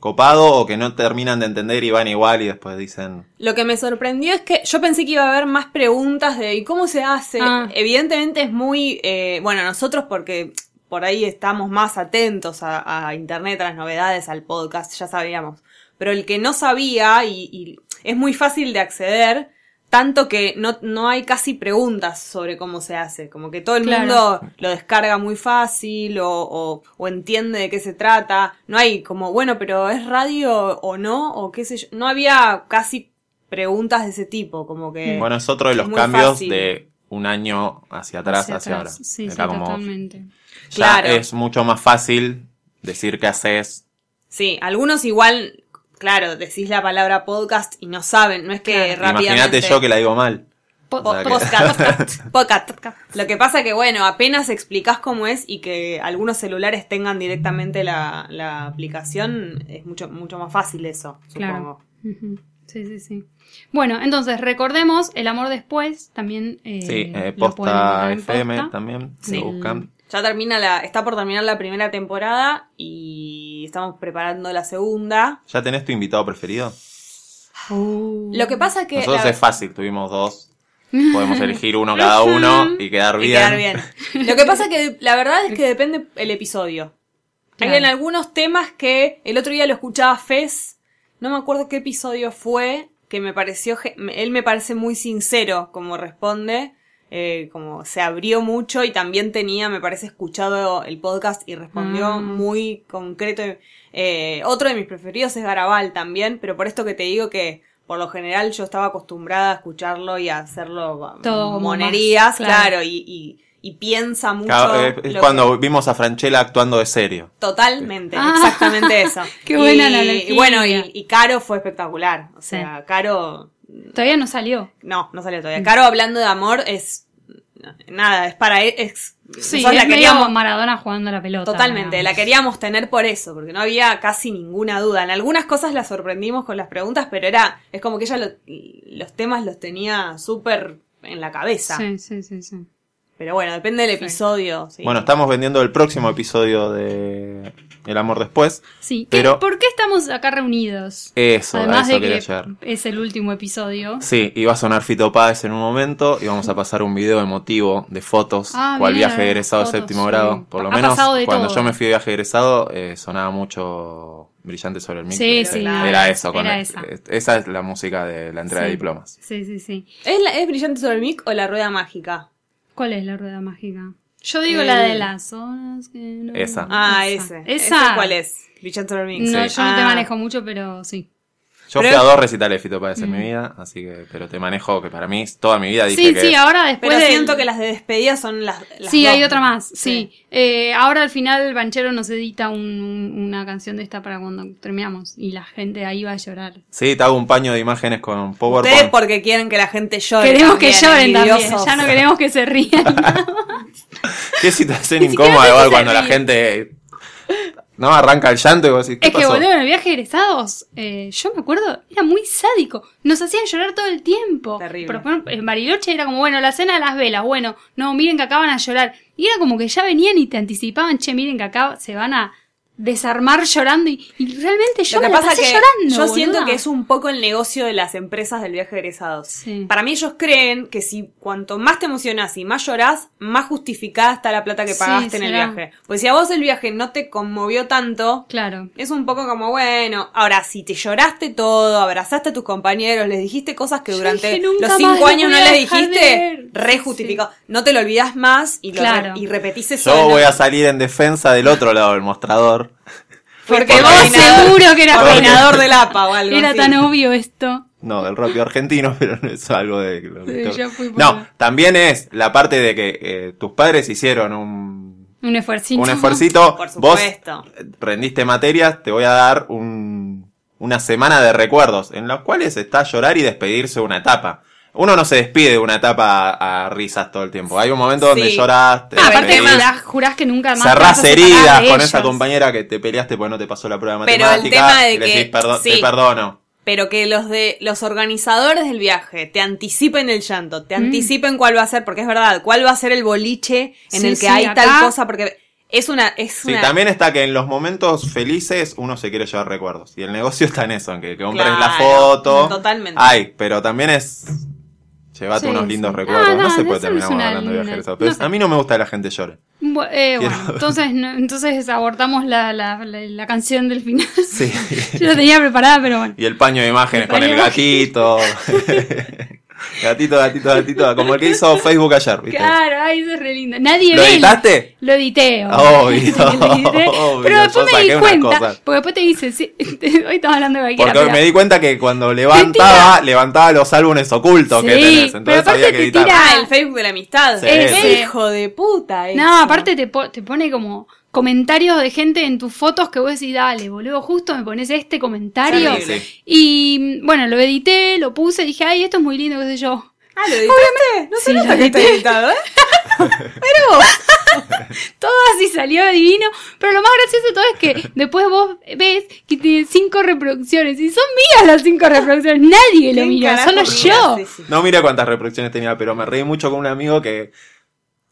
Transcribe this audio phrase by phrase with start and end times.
[0.00, 3.64] copado o que no terminan de entender y van igual y después dicen, Lo que
[3.64, 6.86] me sorprendió es que yo pensé que iba a haber más preguntas de ¿y cómo
[6.86, 7.38] se hace?
[7.40, 7.68] Ah.
[7.74, 10.52] Evidentemente es muy, eh, bueno, nosotros porque
[10.88, 15.62] por ahí estamos más atentos a, a internet, a las novedades, al podcast, ya sabíamos.
[15.98, 19.50] Pero el que no sabía y, y es muy fácil de acceder,
[19.90, 23.30] tanto que no, no hay casi preguntas sobre cómo se hace.
[23.30, 24.00] Como que todo el Claro.
[24.00, 28.54] mundo lo descarga muy fácil o, o, o entiende de qué se trata.
[28.66, 31.32] No hay como, bueno, pero ¿es radio o no?
[31.34, 31.88] O qué sé yo.
[31.92, 33.12] No había casi
[33.48, 35.18] preguntas de ese tipo, como que...
[35.18, 36.50] bueno, es otro de los cambios fácil.
[36.50, 38.90] de un año hacia atrás, hacia, Hacia ahora.
[38.90, 39.78] Sí, Era sí, como,
[40.70, 41.08] ya Claro.
[41.08, 42.46] es mucho más fácil
[42.82, 43.86] decir qué haces.
[44.28, 45.64] Sí, algunos igual,
[45.98, 49.02] claro, decís la palabra podcast y no saben, no es que Claro.
[49.02, 49.34] rápidamente...
[49.46, 50.46] Imagínate yo que la digo mal.
[50.88, 52.70] Po- O sea que- Podcast, podcast.
[53.14, 57.82] Lo que pasa que, bueno, apenas explicás cómo es y que algunos celulares tengan directamente
[57.82, 61.80] la, la aplicación, es mucho, mucho más fácil eso, Claro.
[62.02, 62.36] supongo.
[62.66, 63.24] Sí, sí, sí.
[63.72, 68.70] Bueno, entonces recordemos El amor después, también eh, Sí, eh, posta FM Posta.
[68.70, 69.38] también, Sí.
[69.38, 69.90] lo buscan.
[70.10, 75.42] Ya termina la, está por terminar la primera temporada y estamos preparando la segunda.
[75.48, 76.72] ¿Ya tenés tu invitado preferido?
[77.70, 78.30] Uh.
[78.34, 78.96] Lo que pasa que...
[78.96, 80.50] Nosotros la- es fácil, tuvimos dos.
[81.12, 83.38] Podemos elegir uno cada uno y quedar y bien.
[83.38, 84.26] quedar bien.
[84.26, 86.92] Lo que pasa que la verdad es que depende el episodio.
[87.56, 87.72] Claro.
[87.72, 90.78] Hay en algunos temas que el otro día lo escuchaba Fez,
[91.20, 93.78] no me acuerdo qué episodio fue, que me pareció,
[94.14, 96.74] él me parece muy sincero como responde.
[97.10, 102.18] Eh, como se abrió mucho y también tenía, me parece, escuchado el podcast y respondió
[102.20, 102.24] Mm.
[102.36, 103.42] muy concreto.
[103.92, 107.62] Eh, otro de mis preferidos es Garabal también, pero por esto que te digo que
[107.86, 112.36] por lo general yo estaba acostumbrada a escucharlo y a hacerlo Todo como monerías, más,
[112.36, 112.52] claro.
[112.70, 114.46] claro, y, y, y piensa mucho.
[114.48, 117.30] Claro, es lo cuando que- vimos a Franchella actuando de serio.
[117.38, 119.20] Totalmente, Ah, exactamente eso.
[119.44, 120.30] qué buena y, analogía.
[120.30, 122.28] Y bueno, y, y Caro fue espectacular.
[122.36, 123.50] O sea, Caro.
[123.94, 124.70] Todavía no salió.
[124.82, 125.62] No, no salió todavía.
[125.62, 127.06] Caro hablando de amor es.
[127.88, 128.62] Nada, es para.
[128.62, 130.30] Es, Sí, es la queríamos.
[130.30, 131.50] Maradona jugando la pelota.
[131.50, 135.02] Totalmente, la queríamos tener por eso, porque no había casi ninguna duda.
[135.02, 137.60] En algunas cosas la sorprendimos con las preguntas, pero era.
[137.72, 141.76] Es como que ella lo- los temas los tenía súper en la cabeza.
[141.76, 142.66] Sí, sí, sí, sí.
[143.18, 144.68] Pero bueno, depende del episodio.
[144.70, 144.82] sí.
[144.84, 147.52] Bueno, estamos vendiendo el próximo episodio de
[147.86, 148.62] El amor después.
[148.80, 151.12] Sí, ¿qué- Pero- ¿por qué estamos acá reunidos?
[151.14, 152.46] Eso, Además eso de quería que llegar.
[152.60, 153.98] es el último episodio.
[154.00, 157.20] Sí, iba a sonar Fito Páez en un momento y vamos a pasar un video
[157.20, 160.08] emotivo de fotos, Ah, cual viaje de egresado de séptimo sí.
[160.08, 160.44] grado.
[160.48, 161.56] Por lo Ha menos pasado de cuando todo.
[161.56, 165.18] yo me fui de viaje de egresado eh, sonaba mucho Brillante sobre el micro.
[165.18, 166.32] Sí, sí, Era era- eso.
[166.32, 166.82] Con era el- esa.
[167.08, 168.76] esa es la música de la entrega de Sí.
[168.76, 169.18] diplomas.
[169.20, 169.86] Sí, sí, sí.
[170.04, 172.30] ¿Es, la- ¿Es brillante sobre el mic o la rueda mágica?
[172.76, 173.94] ¿Cuál es la rueda mágica?
[174.22, 176.32] Yo digo El- la de las zonas que no...
[176.34, 176.66] Esa.
[176.70, 177.40] Ah, esa.
[177.40, 177.54] ese.
[177.54, 177.86] Esa.
[177.86, 178.46] ¿Ese cuál es?
[178.62, 179.20] El mic.
[179.22, 179.56] No, Sí.
[179.56, 179.86] yo no te Ah.
[179.86, 181.10] manejo mucho, pero sí.
[181.68, 183.12] Yo Pero fui a dos recitales de Fito Páez en Mm.
[183.12, 186.14] mi vida, así que, pero te manejo que para mí toda mi vida dije Sí,
[186.14, 188.60] que sí, ahora después Pero del- siento que las de despedida son las.
[188.78, 189.12] las Sí, dos.
[189.12, 190.12] hay otra más, sí.
[190.30, 194.44] Eh, ahora al final Banchero nos edita un- un- una canción de esta para cuando
[194.60, 196.54] terminamos y la gente ahí va a llorar.
[196.70, 198.90] Sí, te hago un paño de imágenes con Ustedes PowerPoint.
[198.90, 200.32] porque quieren que la gente llore.
[200.32, 201.66] queremos que también, lloren también, envidiosos.
[201.66, 202.96] ya no queremos que se rían.
[204.40, 206.70] Qué situación incómoda igual cuando la gente
[207.76, 209.94] no arranca el llanto y vos decís, ¿qué Es que boludo, en el viaje de
[209.94, 212.82] egresados, eh, yo me acuerdo, era muy sádico.
[213.02, 214.58] Nos hacían llorar todo el tiempo.
[214.58, 214.86] Terrible.
[214.86, 218.16] Por ejemplo, en Bariloche era como, bueno, la cena de las velas, bueno, no, miren
[218.16, 218.94] que acá van a llorar.
[219.16, 222.14] Y era como que ya venían y te anticipaban, che, miren que acá se van
[222.14, 222.32] a
[222.78, 225.96] desarmar llorando y, y realmente yo Lo que me la pasa pasé que llorando.
[225.96, 226.50] yo siento boluda.
[226.50, 229.28] que es un poco el negocio de las empresas del viaje de egresados.
[229.28, 229.64] Sí.
[229.68, 234.12] Para mí ellos creen que si cuanto más te emocionas y más llorás, más justificada
[234.14, 235.70] está la plata que Sí, pagaste en el viaje.
[235.86, 238.68] Pues si a vos el viaje no te conmovió tanto, Claro.
[238.76, 243.18] es un poco como, bueno, ahora si te lloraste todo, abrazaste a tus compañeros, les
[243.20, 246.46] dijiste cosas que Yo durante dije, "Nunca los cinco años no les dijiste, ver".
[246.52, 247.30] re Sí, justificado.
[247.48, 249.12] No te lo olvidás más y, lo re- Claro.
[249.16, 249.94] y repetís eso.
[249.94, 252.65] Yo voy a salir en defensa del otro lado del mostrador.
[253.46, 256.58] Porque vos vos seguro que era coordinador del APA o algo Era así.
[256.58, 257.66] tan obvio esto.
[257.80, 260.00] No, del rápido argentino, pero no es algo de...
[260.00, 263.52] lo que- Sí, yo fui por- No, también es la parte de que eh, tus
[263.52, 265.80] padres hicieron un, Un esfuercito.
[265.80, 266.56] un esfuercito.
[266.56, 267.44] Por Vos supuesto.
[267.78, 272.82] rendiste materias, te voy a dar un, una semana de recuerdos en los cuales está
[272.82, 274.42] llorar y despedirse de una etapa.
[274.76, 277.58] Uno no se despide de una etapa a, a risas todo el tiempo.
[277.58, 278.36] Hay un momento donde Sí.
[278.36, 280.62] lloras, te Ah, aparte jurás, jurás que nunca más.
[280.62, 283.98] cerrás heridas de con esa compañera que te peleaste porque no te pasó la prueba
[284.00, 284.56] de Pero el matemática.
[284.68, 285.70] tema de y le que- decís, "Perdo- sí.
[285.70, 286.40] te perdono.
[286.64, 290.84] Pero que los de los organizadores del viaje te anticipen el llanto, te Mm.
[290.86, 294.00] anticipen cuál va a ser, porque es verdad, cuál va a ser el boliche en
[294.00, 296.88] Sí, el que sí, hay acá- tal cosa, porque es una, es Sí, una también
[296.88, 299.92] está que en los momentos felices uno se quiere llevar recuerdos.
[299.96, 302.48] Y el negocio está en eso, en que, que compres la foto.
[302.48, 303.00] totalmente.
[303.00, 304.24] Ay, pero también es.
[305.18, 305.96] Llévate Sí, unos lindos sí.
[305.96, 306.26] recuerdos.
[306.28, 308.22] Ah, no, no, se puede terminar hablando de no sé.
[308.24, 309.38] a mí no me gusta que la gente llore.
[309.92, 314.06] Eh, bueno, entonces, no- entonces abortamos la, la, la, la canción del final.
[314.28, 314.52] Sí.
[315.00, 316.14] Yo la tenía preparada, pero bueno.
[316.16, 318.18] y el paño de imágenes El con el gatito.
[319.82, 320.96] gatito, gatito, gatito.
[320.96, 322.38] Como el que hizo Facebook ayer, ¿viste?
[322.38, 323.58] Claro, ay, eso es re lindo.
[323.60, 324.08] Nadie ¿Lo ve.
[324.08, 324.76] el- editaste?
[324.80, 325.46] Lo edité.
[325.46, 326.86] Obvio, Lo edité.
[326.88, 328.54] obvio, Pero después me di cuenta.
[328.64, 329.54] Porque después te dice, sí,
[330.08, 330.92] hoy estamos hablando de cualquiera.
[330.92, 334.98] Porque pero- me di cuenta que cuando levantaba, levantaba los álbumes ocultos que Sí, tenés.
[335.12, 337.40] pero Entonces aparte había que te tira- Ah, el Facebook de la amistad.
[337.40, 337.46] Sí.
[337.80, 337.86] Sí.
[338.02, 339.08] hijo de puta.
[339.10, 339.16] eso.
[339.22, 340.86] No, aparte te, po- te pone como
[341.16, 344.98] comentarios de gente en tus fotos que vos decís, dale, boludo, justo me pones este
[344.98, 345.74] comentario.
[345.76, 346.20] Sí.
[346.26, 349.94] Y bueno, lo edité, lo puse, dije, ay, esto es muy lindo, qué sé yo.
[350.14, 351.08] Ah, lo editaste.
[351.10, 352.34] No se Sí, nota que está editado, ¿eh?
[354.98, 356.26] Todo así salió divino.
[356.58, 360.78] Pero lo más gracioso de todo es que después vos ves que tiene cinco reproducciones.
[360.78, 362.42] Y son mías las cinco reproducciones.
[362.42, 363.74] Nadie lo ¿Quién mira, solo mira?
[363.74, 364.16] yo.
[364.18, 364.44] Sí, sí.
[364.48, 367.32] No mira cuántas reproducciones tenía, pero me reí mucho con un amigo que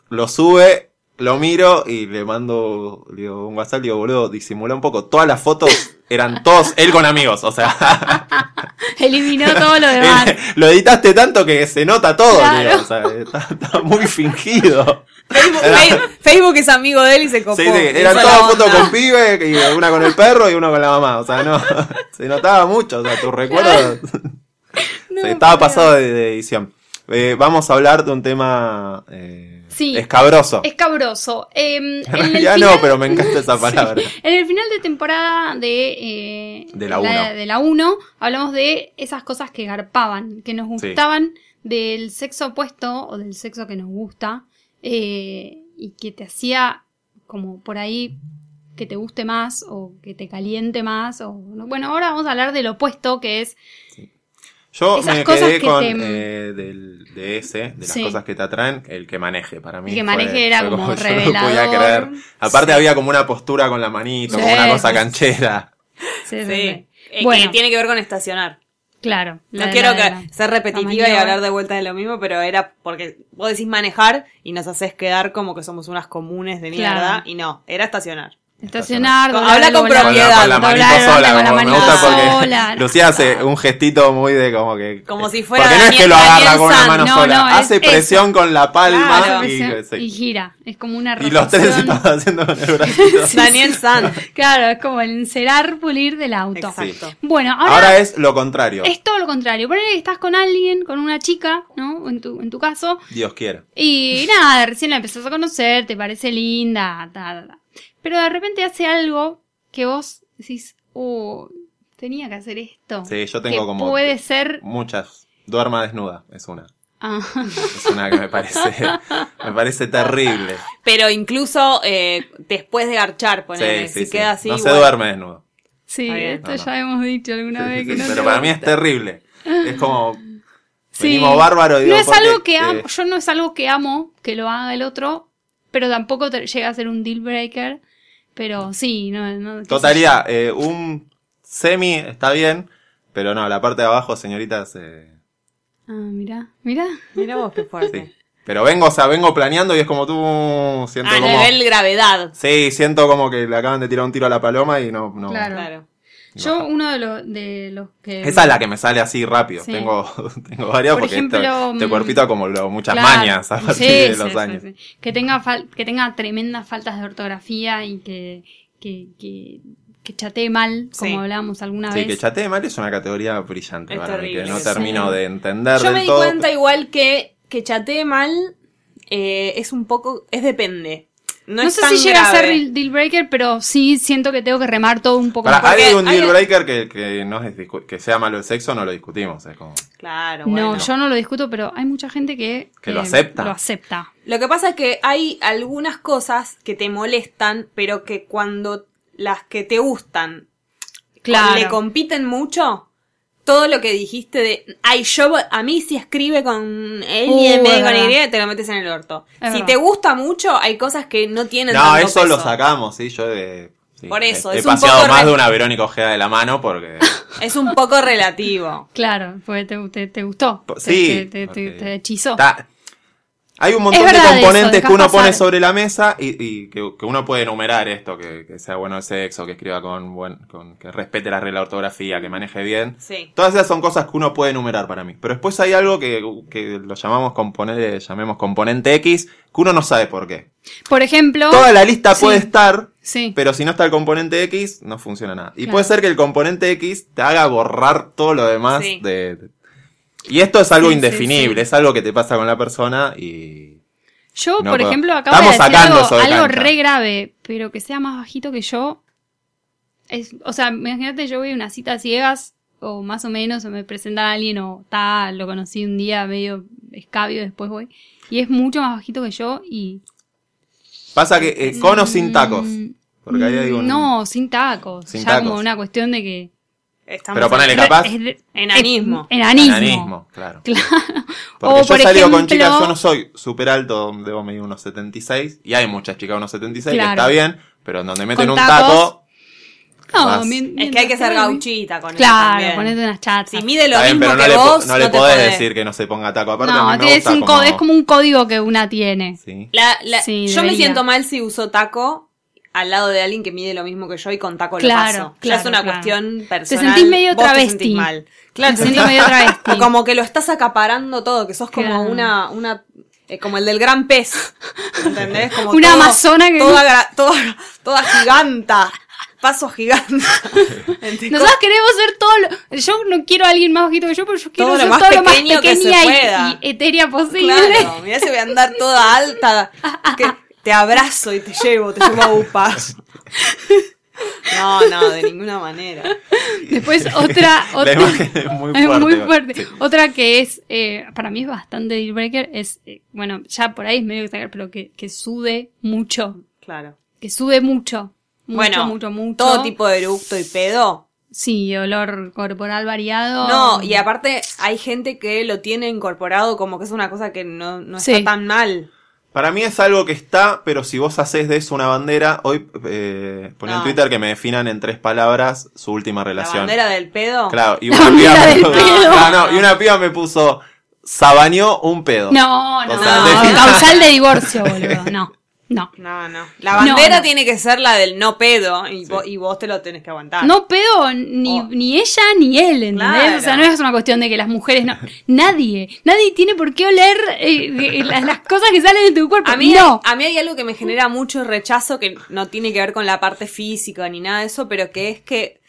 [0.09, 4.74] lo sube, lo miro y le mando le digo, un WhatsApp, le digo, boludo, disimula
[4.74, 5.05] un poco.
[5.05, 5.70] Todas las fotos
[6.09, 8.27] eran todos él con amigos, o sea,
[8.98, 10.27] Eliminó todo lo demás.
[10.57, 12.70] lo editaste tanto que se nota todo, Claro.
[12.70, 15.05] digo, o sea, está, está muy fingido.
[15.29, 17.57] Facebook, Era- Fe- Facebook es amigo de él y se copó.
[17.57, 20.90] Sí, eran todas fotos con pibe, y una con el perro y uno con la
[20.90, 21.61] mamá, o sea, no,
[22.16, 24.00] se notaba mucho, o sea, tus recuerdos
[25.11, 26.74] No, se estaba pasado de, de edición.
[27.09, 29.97] Eh, vamos a hablar de un tema eh, Sí.
[29.97, 30.62] escabroso.
[30.64, 31.49] Escabroso.
[31.55, 33.61] Eh, en Ya no, pero me encanta esa Sí.
[33.62, 34.03] palabra.
[34.23, 37.11] En el final de temporada de, eh, De la uno.
[37.35, 40.88] de la 1 hablamos de esas cosas que garpaban, que nos Sí.
[40.88, 44.45] gustaban del sexo opuesto o del sexo que nos gusta
[44.83, 46.85] eh, y que te hacía
[47.27, 48.19] como por ahí
[48.77, 52.53] que te guste más o que te caliente más o bueno ahora vamos a hablar
[52.53, 53.57] del opuesto que es
[54.76, 58.02] Yo Esas me quedé que con te- eh, del, de ese, de las Sí.
[58.02, 59.90] cosas que te atraen, el que maneje para mí.
[59.92, 61.10] El que fue- maneje era fue como yo no podía
[61.66, 62.08] revelador.
[62.08, 62.22] creer.
[62.40, 62.76] Aparte Sí.
[62.76, 65.72] había como una postura con la manito, como una cosa canchera.
[66.26, 66.87] sí, sí,
[67.22, 67.42] Bueno.
[67.44, 68.58] que tiene que ver con estacionar.
[69.00, 71.92] claro la No quiero la- que la- ser repetitiva y hablar de vuelta de lo
[71.94, 76.06] mismo, pero era porque vos decís manejar y nos haces quedar como que somos unas
[76.08, 76.98] comunes de mierda.
[76.98, 77.22] Claro.
[77.26, 78.38] Y no, era estacionar.
[78.62, 81.57] Estacionar, doblar habla con volante, Con la, propiedad, con la doblar sola, con la como
[81.57, 82.77] me manito gusta porque sola.
[82.79, 85.03] Lucía hace un gestito muy de como que...
[85.07, 87.38] Como si fuera Porque no es que lo agarra Daniel con una mano No, sola,
[87.38, 87.90] no, es hace eso.
[87.90, 89.45] presión con la palma Claro.
[89.47, 90.11] y, y, sí.
[90.11, 90.57] gira.
[90.64, 91.90] Es como una Y los tres rotación.
[91.90, 93.19] estaban haciendo con el bracito.
[93.35, 94.12] Daniel San.
[94.33, 96.69] Claro, es como el encerar, pulir del auto.
[96.69, 97.12] Exacto.
[97.21, 98.85] Bueno, ahora, Ahora es lo contrario.
[98.85, 99.69] es todo lo contrario.
[99.69, 102.09] Ponele que estás con alguien, con una chica, ¿no?
[102.09, 102.99] En tu, en tu caso.
[103.11, 103.64] Dios quiera.
[103.75, 107.59] Y nada, recién la empezás a conocer, te parece linda, ta, ta, ta.
[108.05, 111.49] Pero de repente hace algo que vos decís, oh,
[111.97, 113.05] tenía que hacer esto.
[113.05, 114.61] Sí, yo tengo que como- Puede ser.
[114.62, 115.27] Muchas.
[115.47, 116.67] Duerma desnuda, es una.
[117.01, 118.61] Ah, Es una que me parece,
[119.45, 120.55] me parece terrible.
[120.85, 124.12] Pero incluso eh, después de garchar, ponele, Sí, sí, si sí.
[124.12, 124.49] queda así.
[124.49, 125.45] no se duerme desnudo.
[125.87, 126.64] sí, esto No, no.
[126.64, 128.67] ya hemos dicho alguna vez que no Pero para mí es gusta.
[128.77, 129.23] terrible.
[129.45, 130.17] Es como.
[130.97, 131.09] Sí.
[131.09, 133.69] Venimos bárbaro digo, no es porque, algo que amo, eh, yo no es algo que
[133.69, 135.29] amo que lo haga el otro,
[135.73, 137.83] pero tampoco te- llega a ser un deal breaker.
[138.35, 141.11] Pero sí, no, no Totalía, eh, un
[141.42, 142.68] semi está bien,
[143.12, 144.75] pero no, la parte de abajo, señoritas.
[144.77, 145.11] eh.
[145.87, 146.87] Ah, mira, mira.
[147.14, 148.07] Mira vos qué fuerte.
[148.07, 148.14] sí.
[148.47, 150.87] Pero vengo, o sea, vengo planeando y es como tú.
[150.87, 151.27] Siento A como.
[151.29, 152.31] nivel gravedad.
[152.35, 155.14] Sí, siento como que le acaban de tirar un tiro a la paloma y no.
[155.16, 155.55] no Claro.
[155.55, 155.87] Claro.
[156.35, 156.64] Yo baja.
[156.66, 159.64] uno de los de los que Esa es la que me sale así rápido.
[159.64, 159.73] Sí.
[159.73, 160.11] Tengo,
[160.49, 163.18] tengo varias Por porque ejemplo, este, este cuerpito acumuló muchas Claro.
[163.18, 164.62] mañas a partir Sí, de sí, los sí, años.
[164.62, 164.75] sí.
[165.01, 168.42] Que tenga fal- que tenga tremendas faltas de ortografía y que
[168.81, 169.61] que, que,
[170.03, 171.16] que chatee mal, como Sí.
[171.16, 172.07] hablábamos alguna Sí, vez.
[172.09, 174.64] que chatee mal es una categoría brillante Es para mí, que no Sí.
[174.64, 176.18] termino de entender Yo del me di todo.
[176.18, 178.31] cuenta igual que, que chatee mal
[179.11, 180.27] eh, es un poco.
[180.31, 181.09] Es depende.
[181.46, 184.40] No, No es sé tan si llega a ser deal breaker, pero sí siento que
[184.40, 185.74] tengo que remar todo un poco Para, más.
[185.74, 187.54] hay hay- deal breaker que, que no es
[187.87, 189.44] que sea malo el sexo, no lo discutimos.
[189.44, 190.78] Es como, Claro, No, bueno.
[190.78, 193.44] yo no lo discuto, pero hay mucha gente que, eh, Que lo acepta.
[193.44, 194.12] Lo acepta.
[194.24, 199.42] Lo que pasa es que hay algunas cosas que te molestan, pero que cuando las
[199.44, 200.48] que te gustan
[201.22, 201.54] Claro.
[201.57, 202.88] le compiten mucho,
[203.44, 207.46] todo lo que dijiste de, ay, yo, a mí si escribe con él Uh, y
[207.46, 208.11] en vez de es con.
[208.11, 209.26] Y, te lo metes en el orto.
[209.40, 209.66] Es si verdad.
[209.66, 213.26] te gusta mucho, hay cosas que no tienen no, tanto eso lo sacamos, sí, yo
[213.26, 213.70] de...
[214.00, 216.11] sí, Por eso, he, he es un paseado poco más re- de una Verónica Ojeda
[216.11, 216.98] de la mano porque...
[217.40, 218.88] Es un poco relativo.
[218.94, 220.64] Claro, porque te, te, te gustó.
[220.78, 222.37] Sí, Te, te- te- te hechizó.
[223.59, 225.21] Hay un montón de eso, componentes que uno pasar.
[225.21, 228.75] pone sobre la mesa y, y que, que uno puede enumerar esto, que, que sea
[228.77, 232.29] bueno el sexo, que escriba con buen, con, que respete la regla de ortografía, que
[232.29, 232.97] maneje bien.
[232.99, 233.31] Sí.
[233.35, 235.14] Todas esas son cosas que uno puede enumerar para mí.
[235.21, 239.83] Pero después hay algo que, que lo llamamos componente, llamemos componente X, que uno no
[239.83, 240.49] sabe por qué.
[240.88, 241.49] Por ejemplo.
[241.51, 242.25] Toda la lista sí.
[242.25, 243.33] puede estar, Sí.
[243.37, 245.53] pero si no está el componente X, no funciona nada.
[245.55, 245.73] Y Claro.
[245.73, 248.99] puede ser que el componente X te haga borrar todo lo demás Sí.
[249.01, 249.49] de, de-
[250.28, 251.60] Y esto es algo Sí, indefinible, sí.
[251.62, 253.78] es algo que te pasa con la persona y...
[254.34, 254.88] Yo, No por puedo.
[254.90, 258.50] ejemplo, acabo Estamos de decir algo, de algo re grave, pero que sea más bajito
[258.50, 259.02] que yo.
[260.08, 263.70] Es, o sea, imagínate, yo voy a una cita ciegas, o más o menos, o
[263.70, 267.88] me presenta alguien, o tal, lo conocí un día medio escabio, después voy.
[268.28, 270.00] Y es mucho más bajito que yo, y.
[271.14, 272.66] Pasa que eh, con o sin tacos.
[272.66, 272.87] Mm,
[273.22, 273.87] Porque ahí hay un...
[273.87, 275.08] No, sin tacos.
[275.08, 275.48] Sin ya tacos.
[275.48, 276.50] como una cuestión de que.
[277.07, 278.07] Estamos Pero ponele capaz.
[278.55, 279.27] Enanismo.
[279.29, 279.77] Enanismo.
[279.77, 280.62] Enanismo, claro.
[280.64, 280.81] Claro.
[281.61, 284.43] Porque O, yo por he salido con ejemplo- chicas, yo no soy súper alto, debo
[284.43, 287.11] medir unos 76, y hay muchas chicas unos 76, Claro.
[287.11, 289.21] que está bien, pero en donde meten Con un taco,
[290.14, 293.51] No, Es que hay que ser gauchita con eso Claro, ponete unas chatas.
[293.51, 295.51] Si mide lo bien, mismo pero no que le, vos, no le te podés podés.
[295.53, 296.53] decir que no se ponga taco.
[296.53, 298.61] Aparte, a No, mí me es, gusta un como- co- es como un código que
[298.61, 299.37] una tiene.
[299.45, 299.69] Sí.
[299.73, 300.77] La- la- Sí, yo me debería.
[300.87, 302.31] siento mal si uso taco
[302.74, 305.06] al lado de alguien que mide lo mismo que yo y con taco Claro, lo
[305.06, 305.34] paso.
[305.37, 305.92] ya claro, es una claro.
[306.00, 306.84] cuestión personal.
[306.87, 307.68] sentís medio vos te travesti.
[307.70, 308.26] sentís mal.
[308.52, 309.78] Claro, Te sentís medio travesti.
[309.78, 312.84] Como que lo estás acaparando todo, que sos como una, una
[313.28, 314.54] eh, como el del gran pez.
[315.04, 315.52] ¿Entendés?
[315.54, 318.92] Como Una amazona que- Toda, toda, toda giganta.
[319.40, 320.14] Paso gigante.
[321.30, 324.38] Nosotros queremos ser todo lo- Yo no quiero a alguien más bajito que yo, pero
[324.38, 326.58] yo quiero Todo ser todo lo más pequeño que se pequeña y- pueda.
[326.62, 327.54] y, etérea posible.
[327.54, 329.70] Claro, mirá si voy a andar toda alta.
[330.16, 330.24] Que
[330.64, 332.96] te abrazo y te llevo, te llevo a UPAS.
[334.57, 336.03] No, no, de ninguna manera.
[336.70, 339.00] Después otra, La otra imagen es muy es fuerte.
[339.00, 339.66] muy fuerte.
[339.81, 343.87] Otra que es, eh, para mí es bastante deal breaker, es, eh, bueno, ya por
[343.87, 346.37] ahí es medio exagerado, pero que, que sude mucho.
[346.61, 346.96] Claro.
[347.20, 348.12] Que sude mucho.
[348.46, 349.37] Mucho, bueno, mucho, mucho.
[349.37, 351.09] todo tipo de eructo y pedo.
[351.31, 353.48] Sí, olor corporal variado.
[353.48, 357.42] No, y aparte hay gente que lo tiene incorporado como que es una cosa que
[357.42, 358.12] no, no Sí.
[358.12, 358.92] está tan mal.
[359.35, 362.68] Para mí es algo que está, pero si vos haces de eso una bandera, hoy
[362.85, 363.83] eh, poní en.
[363.83, 366.59] Twitter que me definan en tres palabras su última La relación.
[366.59, 367.49] bandera del pedo.
[367.49, 369.11] Claro, y La una, piba bandera me del puso, pedo.
[369.11, 370.61] No, no, y una piba me puso,
[371.03, 372.31] sabañó un pedo.
[372.31, 373.55] No, no, O sea, no.
[373.57, 375.11] Causal de divorcio, boludo.
[375.11, 375.33] No,
[375.68, 375.90] no.
[375.96, 376.46] No, no.
[376.59, 377.22] La bandera No, no.
[377.22, 380.11] tiene que ser la del no pedo y, vos, y vos te lo tenés que
[380.11, 380.44] aguantar.
[380.44, 381.68] No pedo ni, Oh.
[381.70, 383.20] ni ella ni él, ¿entendés?
[383.22, 383.38] Claro.
[383.38, 384.96] O sea, no es una cuestión de que las mujeres no.
[385.27, 389.29] Nadie, nadie tiene por qué oler eh, eh, las, las cosas que salen de tu
[389.29, 389.50] cuerpo.
[389.50, 390.00] A mí, no.
[390.05, 393.07] a mí hay algo que me genera mucho rechazo que no tiene que ver con
[393.07, 395.61] la parte física ni nada de eso, pero que es que.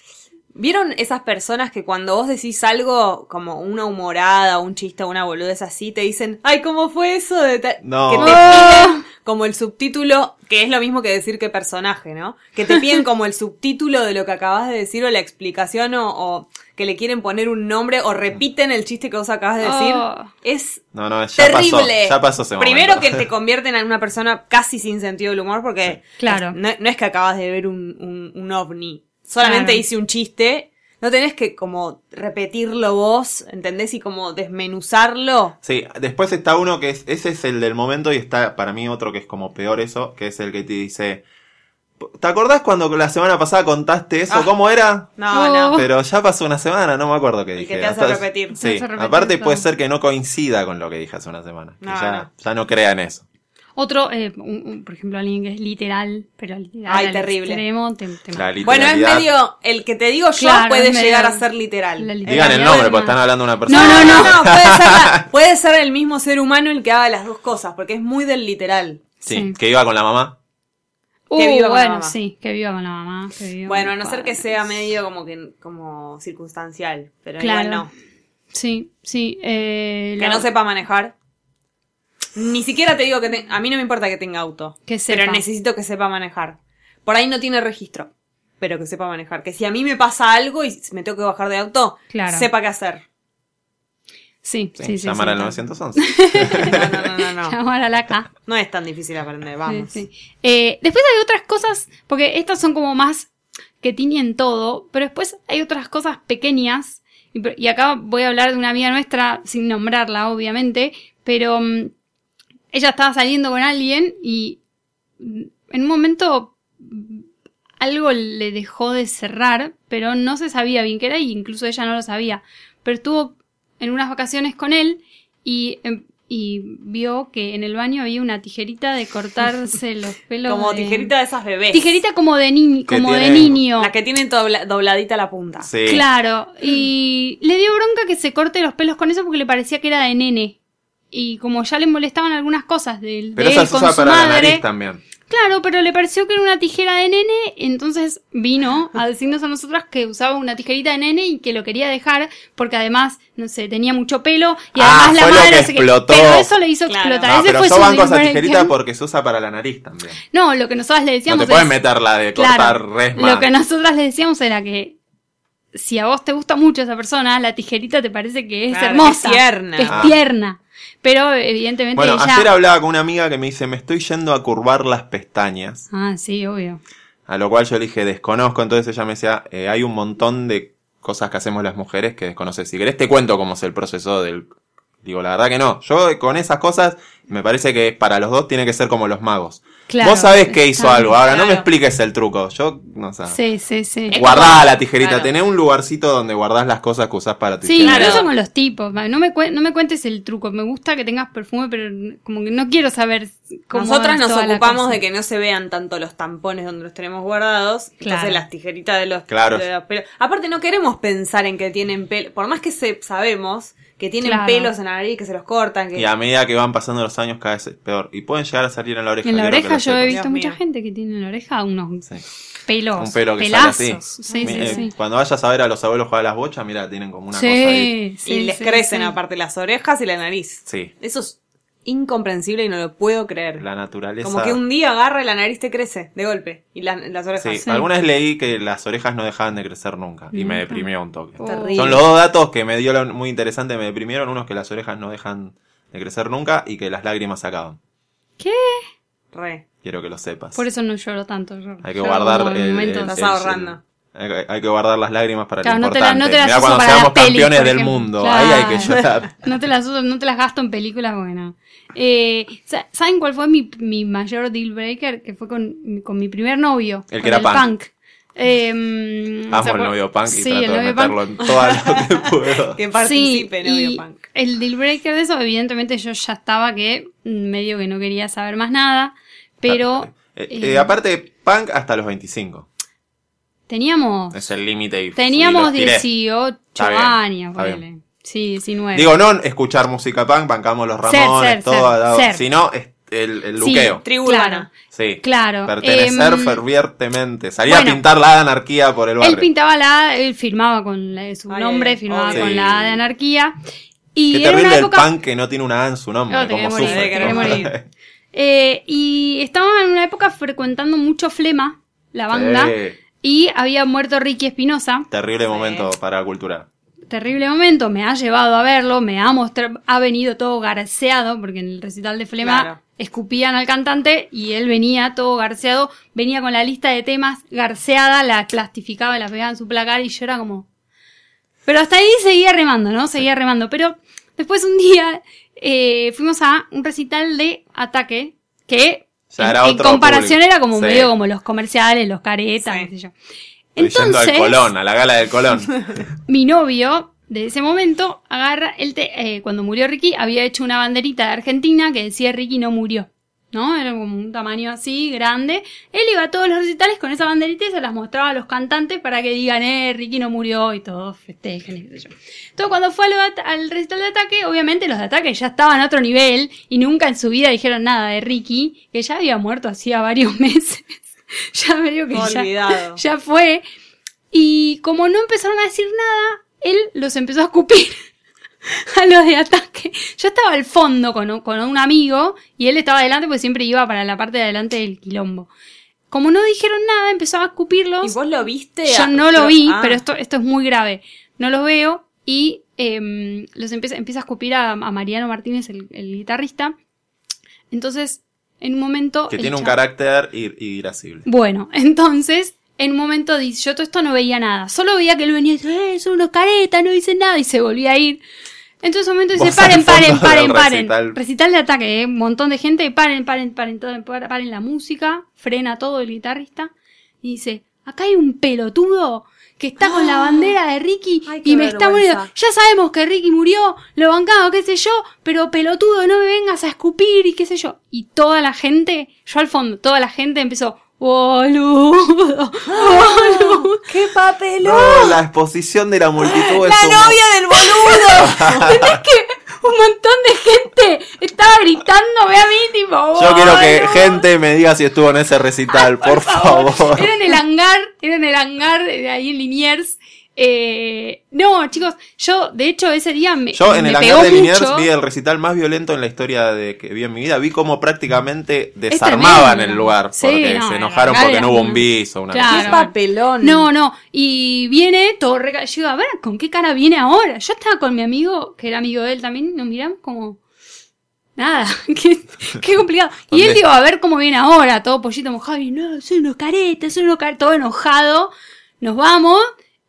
[0.57, 5.25] ¿Vieron esas personas que cuando vos decís algo como una humorada, un chiste o una
[5.25, 7.35] boludez así, te dicen, ay, ¿cómo fue eso?
[7.41, 8.11] de ta-?" No.
[8.11, 9.03] Que te Oh.
[9.25, 12.37] Como el subtítulo, que es lo mismo que decir que personaje, ¿no?
[12.55, 15.95] Que te piden como el subtítulo de lo que acabas de decir o la explicación
[15.95, 19.57] o, o que le quieren poner un nombre o repiten el chiste que vos acabas
[19.57, 19.93] de decir.
[19.95, 20.31] Oh.
[20.43, 21.71] Es No, no, ya terrible.
[21.71, 21.87] pasó.
[22.09, 23.17] Ya pasó ese Primero momento.
[23.17, 26.51] que te convierten en una persona casi sin sentido del humor porque Claro.
[26.51, 29.03] no, no es que acabas de ver un, un, un ovni.
[29.23, 29.79] Solamente Claro.
[29.79, 30.71] hice un chiste.
[31.01, 33.93] No tenés que como repetirlo vos, ¿entendés?
[33.93, 35.57] Y como desmenuzarlo.
[35.61, 38.87] Sí, después está uno que es, ese es el del momento y está para mí
[38.87, 41.23] otro que es como peor eso, que es el que te dice,
[42.19, 44.35] ¿te acordás cuando la semana pasada contaste eso?
[44.37, 44.41] Ah.
[44.45, 45.09] ¿Cómo era?
[45.17, 45.77] No, no.
[45.77, 47.75] Pero ya pasó una semana, no me acuerdo qué dije.
[47.75, 48.55] que te hace repetir.
[48.55, 51.43] Sí, hace repetir aparte puede ser que no coincida con lo que dije hace una
[51.43, 51.75] semana.
[51.79, 52.31] que No, ya, no.
[52.37, 53.25] ya no crea en eso.
[53.77, 57.53] Otro, eh, un- un- por ejemplo, alguien que es literal, pero literal Ay, al terrible.
[57.53, 58.63] extremo, te- te La.
[58.63, 59.57] Bueno, es medio.
[59.63, 62.07] El que te digo yo Claro, puede llegar a ser literal.
[62.25, 63.83] Digan el nombre, porque están hablando de una persona.
[63.83, 67.09] No, no, No, puede ser, la- puede ser el mismo ser humano el que haga
[67.09, 69.01] las dos cosas, porque es muy del literal.
[69.19, 69.53] Sí, Sí.
[69.57, 70.39] que iba con la mamá.
[71.27, 72.01] Que Uh, viva con la bueno, mamá.
[72.03, 73.29] sí, que viva con la mamá.
[73.37, 77.61] que viva Bueno, a no ser que sea medio como que como circunstancial, pero Claro.
[77.67, 77.91] igual no.
[78.53, 79.37] Sí, sí.
[79.43, 81.15] Eh, Que la- no sepa manejar.
[82.35, 84.99] Ni siquiera te digo que te- a mí no me importa que tenga auto, Que
[84.99, 85.19] sepa.
[85.19, 86.57] pero necesito que sepa manejar.
[87.03, 88.11] Por ahí no tiene registro,
[88.59, 89.43] pero que sepa manejar.
[89.43, 92.37] Que si a mí me pasa algo y me tengo que bajar de auto, Claro.
[92.37, 93.03] sepa qué hacer.
[94.41, 95.07] Sí, Sí, sí, sí.
[95.07, 95.45] llamar sí, al tal.
[95.45, 96.01] 911.
[96.71, 97.51] No, no, no, no, no.
[97.51, 98.31] Llamar a la K.
[98.45, 99.89] No es tan difícil aprender, vamos.
[99.91, 100.19] Sí, sí.
[100.43, 103.29] Eh, después hay otras cosas, porque estas son como más
[103.81, 107.01] que tiñen todo, pero después hay otras cosas pequeñas,
[107.33, 110.93] y acá voy a hablar de una amiga nuestra, sin nombrarla, obviamente,
[111.23, 111.89] pero mm,
[112.75, 114.59] ella estaba saliendo con alguien y
[115.19, 116.55] en un momento
[117.79, 121.85] algo le dejó de cerrar, pero no se sabía bien qué era y incluso ella
[121.85, 122.43] no lo sabía.
[122.83, 123.35] Pero estuvo
[123.79, 125.01] en unas vacaciones con él
[125.43, 130.51] y, em, y vio que en el baño había una tijerita de cortarse los pelos.
[130.51, 131.71] Como de- tijerita de esas bebés.
[131.73, 133.81] Tijerita como de, ni- Que como de tiene- niño.
[133.81, 135.61] La que tiene dobla- dobladita la punta.
[135.61, 135.85] Sí.
[135.89, 136.47] Claro.
[136.61, 139.87] Y le dio bronca que se corte los pelos con eso porque le parecía que
[139.89, 140.59] era de nene.
[141.17, 143.95] Y como ya le molestaban algunas cosas del Pero de él se con usa su
[143.97, 144.47] para la madre.
[144.49, 145.01] nariz también.
[145.27, 149.47] Claro, pero le pareció que era una tijera de nene, entonces vino a decirnos a
[149.47, 153.47] nosotras que usaba una tijerita de nene y que lo quería dejar porque además, no
[153.47, 156.13] sé, tenía mucho pelo y Ah, además la madre que no explotó.
[156.13, 157.09] Pero eso le hizo Claro.
[157.09, 157.29] explotar.
[157.29, 160.11] No, Ese pero fue yo banco esa tijerita porque se usa para la nariz también.
[160.31, 162.93] No, lo que nosotras le No decíamos te puedes es- meter la de cortar Claro,
[162.95, 163.33] resma.
[163.33, 164.97] Lo que nosotras le decíamos era que
[165.73, 168.87] si a vos te gusta mucho esa persona, la tijerita te parece que es Claro,
[168.89, 169.29] hermosa.
[169.29, 169.77] que es tierna.
[169.77, 170.01] Que es Ah.
[170.03, 170.61] tierna.
[171.01, 172.35] Pero evidentemente Bueno, ella...
[172.35, 175.89] ayer hablaba con una amiga que me dice, me estoy yendo a curvar las pestañas.
[175.91, 176.79] Ah, sí, obvio.
[177.27, 178.61] A lo cual yo le dije, desconozco.
[178.61, 182.25] Entonces ella me decía, eh, hay un montón de cosas que hacemos las mujeres que
[182.25, 182.69] desconoces.
[182.69, 184.47] Si querés te cuento cómo es el proceso del...
[185.03, 185.79] Digo, la verdad que no.
[185.81, 189.21] Yo con esas cosas me parece que para los dos tiene que ser como los
[189.21, 189.61] magos.
[189.87, 191.15] Claro, Vos sabés que hizo algo.
[191.15, 192.49] Ahora no me expliques el truco.
[192.49, 193.27] Yo no sé.
[193.27, 194.09] Sí, sí, sí.
[194.19, 195.09] Guardá como- la tijerita.
[195.09, 195.23] claro.
[195.23, 197.81] Tenés un lugarcito donde guardás las cosas que usás para tu Sí.
[197.83, 198.03] Claro.
[198.03, 198.91] incluso con los tipos.
[198.93, 200.49] No me, no me cuentes el truco.
[200.51, 203.29] Me gusta que tengas perfume, pero como que no quiero saber
[203.67, 207.21] cómo Nosotras nos ocupamos de que no se vean tanto los tampones donde los tenemos
[207.21, 207.91] guardados.
[207.99, 208.21] Claro.
[208.21, 209.59] Entonces las tijeritas de los, Claro.
[209.59, 209.83] de los.
[210.17, 212.33] Aparte no queremos pensar en que tienen pelo.
[212.33, 213.75] Por más que se, sabemos
[214.05, 214.45] que tienen Claro.
[214.45, 217.01] pelos en la nariz, que se los cortan, que Y a medida que van pasando
[217.03, 218.09] los años cada vez es peor.
[218.13, 219.29] Y pueden llegar a salir en la oreja.
[219.29, 220.57] En la oreja yo he visto Dios mucha mío.
[220.57, 222.15] gente que tiene en la oreja unos Sí.
[222.65, 223.75] pelos, Un pelo que pelazos.
[223.75, 224.23] sale así.
[224.23, 224.89] Sí, sí, eh, sí.
[224.97, 227.37] Cuando vayas a ver a los abuelos jugar a las bochas, mira, tienen como una
[227.37, 228.15] cosa ahí.
[228.17, 229.05] Sí, sí, y les sí, crecen sí.
[229.05, 230.61] aparte las orejas y la nariz.
[230.65, 230.93] Sí.
[231.01, 231.41] Eso es
[231.85, 233.61] incomprensible y no lo puedo creer.
[233.61, 234.27] La naturaleza.
[234.29, 236.65] Como que un día agarra y la nariz te crece de golpe.
[236.73, 237.53] Y la- las orejas.
[237.53, 237.69] Sí, Sí.
[237.69, 240.29] alguna vez leí que las orejas no dejaban de crecer nunca.
[240.33, 241.35] Y me deprimió un toque.
[241.39, 241.45] Oh.
[241.45, 241.75] Terrible.
[241.77, 244.27] Son los dos datos que me dio lo- muy interesante, me deprimieron.
[244.27, 245.53] Unos que las orejas no dejan
[245.93, 247.79] de crecer nunca y que las lágrimas se acaban.
[248.37, 248.51] ¿Qué?
[249.31, 249.67] Re.
[249.81, 250.55] Quiero que lo sepas.
[250.55, 251.59] Por eso no lloro tanto.
[251.59, 251.77] Yo.
[251.83, 253.83] Hay que Lloro guardar el- momentos- el- Estás el- ahorrando.
[254.17, 256.25] Hay, hay que guardar las lágrimas para Claro, lo no te la- importante.
[256.25, 258.25] no te las Mirá uso cuando para seamos pelis, campeones del mundo.
[258.31, 259.35] Ahí hay que llorar.
[259.45, 261.55] No te las uso, no te las gasto en películas, bueno.
[261.95, 265.21] Eh, sa- ¿Saben cuál fue mi, mi mayor deal breaker?
[265.21, 267.05] Que fue con, con mi primer novio.
[267.11, 267.83] El que era punk.
[268.37, 268.69] Eh,
[269.49, 271.29] Amo ¿se el novio punk y Sí, trato el de novio meterlo punk.
[271.29, 272.75] en todo lo que puedo.
[272.75, 274.17] Que participe, Sí, novio y punk.
[274.33, 278.57] El deal breaker de eso, evidentemente yo ya estaba que medio que no quería saber
[278.57, 279.13] más nada,
[279.61, 280.03] pero
[280.35, 282.67] Eh, eh, eh, aparte, punk hasta los 25.
[283.67, 285.91] Teníamos Es el límite teníamos los tiré.
[285.99, 287.97] 18 Está bien, años, ponele.
[288.23, 288.97] Sí, 19.
[288.97, 292.33] Digo, no escuchar música punk, bancamos los Ramones, ser, todo, ser, dado- ser.
[292.33, 292.71] sino
[293.11, 294.01] el, el Sí, luqueo.
[294.03, 294.69] Tribu claro.
[294.89, 295.19] Sí.
[295.21, 295.67] Claro.
[295.67, 297.49] Pertenecer em, fervientemente.
[297.55, 297.75] Bueno.
[297.75, 299.33] a pintar la anarquía por el barrio.
[299.35, 302.55] Él pintaba la A, él firmaba con la- su Ay, nombre, firmaba con Sí.
[302.55, 303.53] la A de anarquía.
[304.15, 305.03] Y Qué era terrible una el época.
[305.05, 306.37] punk que no tiene una A en su nombre.
[306.37, 307.33] No, como morir, sufre.
[307.33, 307.85] morir.
[308.37, 311.79] Eh, y estaba en una época frecuentando mucho Flema,
[312.11, 312.97] la banda, Sí.
[313.25, 315.03] Y había muerto Ricky Espinosa.
[315.09, 316.67] Terrible momento para la cultura.
[317.07, 321.57] Terrible momento, me ha llevado a verlo, me ha mostrado, ha venido todo garceado, porque
[321.59, 322.81] en el recital de Flema Claro.
[322.99, 328.21] escupían al cantante y él venía todo garceado, venía con la lista de temas garceada,
[328.21, 330.67] la plastificaba la pegaba en su placar y yo era como...
[331.65, 333.07] Pero hasta ahí seguía remando, ¿no?
[333.07, 333.71] Seguía remando.
[333.71, 333.97] Pero
[334.37, 335.23] después un día
[335.55, 338.35] eh, fuimos a un recital de Ataque,
[338.67, 339.04] que
[339.37, 340.45] Ya en, era en otro comparación público.
[340.51, 340.81] era como Sí.
[340.81, 342.87] medio como los comerciales, los caretas, Sí.
[342.87, 343.09] qué sé yo.
[343.75, 345.59] Yendo al Entonces, Colón, a la gala del Colón.
[346.27, 350.77] mi novio de ese momento agarra, él te- eh, cuando murió Ricky había hecho una
[350.77, 353.09] banderita de Argentina que decía Ricky no murió.
[353.55, 353.77] ¿No?
[353.77, 355.63] Era como un tamaño así, grande.
[355.93, 358.47] Él iba a todos los recitales con esa banderita y se las mostraba a los
[358.47, 362.15] cantantes para que digan, eh, Ricky no murió y todos festejen y qué sé yo.
[362.49, 363.05] Entonces cuando fue
[363.45, 367.07] al, recital de ataque, obviamente los de ataque ya estaban a otro nivel y nunca
[367.07, 370.83] en su vida dijeron nada de Ricky, que ya había muerto hacía varios meses.
[371.53, 373.63] ya medio que ya, ya fue.
[374.31, 377.87] Y como no empezaron a decir nada, él los empezó a escupir
[379.01, 379.91] a los de ataque.
[380.17, 383.63] Yo estaba al fondo con, un- con un amigo y él estaba adelante porque siempre
[383.65, 385.47] iba para la parte de adelante del quilombo.
[386.09, 388.11] Como no dijeron nada, empezó a escupirlos.
[388.11, 388.85] ¿Y vos lo viste?
[388.85, 389.79] Yo Ah, no lo vi, ah.
[389.81, 391.01] pero esto, esto es muy grave.
[391.37, 395.87] No los veo y em, los empieza, empieza a escupir a, a Mariano Martínez, el,
[395.91, 396.75] el guitarrista.
[397.71, 398.21] Entonces,
[398.59, 399.27] en un momento...
[399.29, 401.21] que tiene un chavo- carácter ir- irascible.
[401.25, 405.23] bueno, entonces, en un momento dice, yo todo esto no veía nada, solo veía que
[405.23, 408.21] él venía eh, son unos caretas, no dice nada, y se volvía a ir.
[408.81, 410.71] Entonces, en un momento dice, paren, paren, paren, paren.
[410.71, 411.15] recital.
[411.15, 414.59] Recital de ataque, eh, un montón de gente, paren, paren, paren, todo, paren, paren la
[414.59, 416.71] música, frena todo el guitarrista,
[417.21, 419.25] y dice, acá hay un pelotudo
[419.57, 422.25] que está con la bandera de Ricky Ay, y me está muriendo.
[422.35, 424.91] Ya sabemos que Ricky murió, lo bancamos, qué sé yo,
[425.23, 427.77] pero pelotudo, no me vengas a escupir y qué sé yo.
[427.89, 433.81] Y toda la gente, yo al fondo, toda la gente empezó, boludo, boludo.
[433.91, 434.75] ¡Qué papelón!
[434.75, 438.63] No, la exposición de la multitud ¡La es un- novia del boludo!
[438.71, 439.27] ¿Entendés que
[439.67, 443.93] un montón de gente estaba gritándome a mí, tipo, Yo quiero que "Boludo".
[443.93, 446.99] gente me diga si estuvo en ese recital, por, favor.
[446.99, 449.97] Era en el hangar, era en el hangar de ahí en Liniers.
[450.37, 454.31] Eh, no, chicos, yo de hecho ese día me, Yo en me el hangar de
[454.31, 457.37] Liniers vi el recital más violento en la historia de que vi en mi vida.
[457.37, 461.73] Vi cómo prácticamente desarmaban el lugar Sí, porque no, se enojaron porque no hubo un
[461.73, 462.63] bis o una Claro.
[462.63, 463.45] ¡Qué papelón!
[463.45, 465.63] No, no, y viene todo reca...
[465.63, 467.37] Yo digo, a ver, ¿con qué cara viene ahora?
[467.37, 470.37] Yo estaba con mi amigo, que era amigo de él también, nos miramos como...
[471.37, 472.19] Nada, qué,
[472.61, 473.09] qué complicado.
[473.31, 476.35] Y él digo, a ver cómo viene ahora, todo pollito mojado, y no, soy unos
[476.35, 478.31] caretas, soy unos caretas, todo enojado.
[478.81, 479.39] Nos vamos,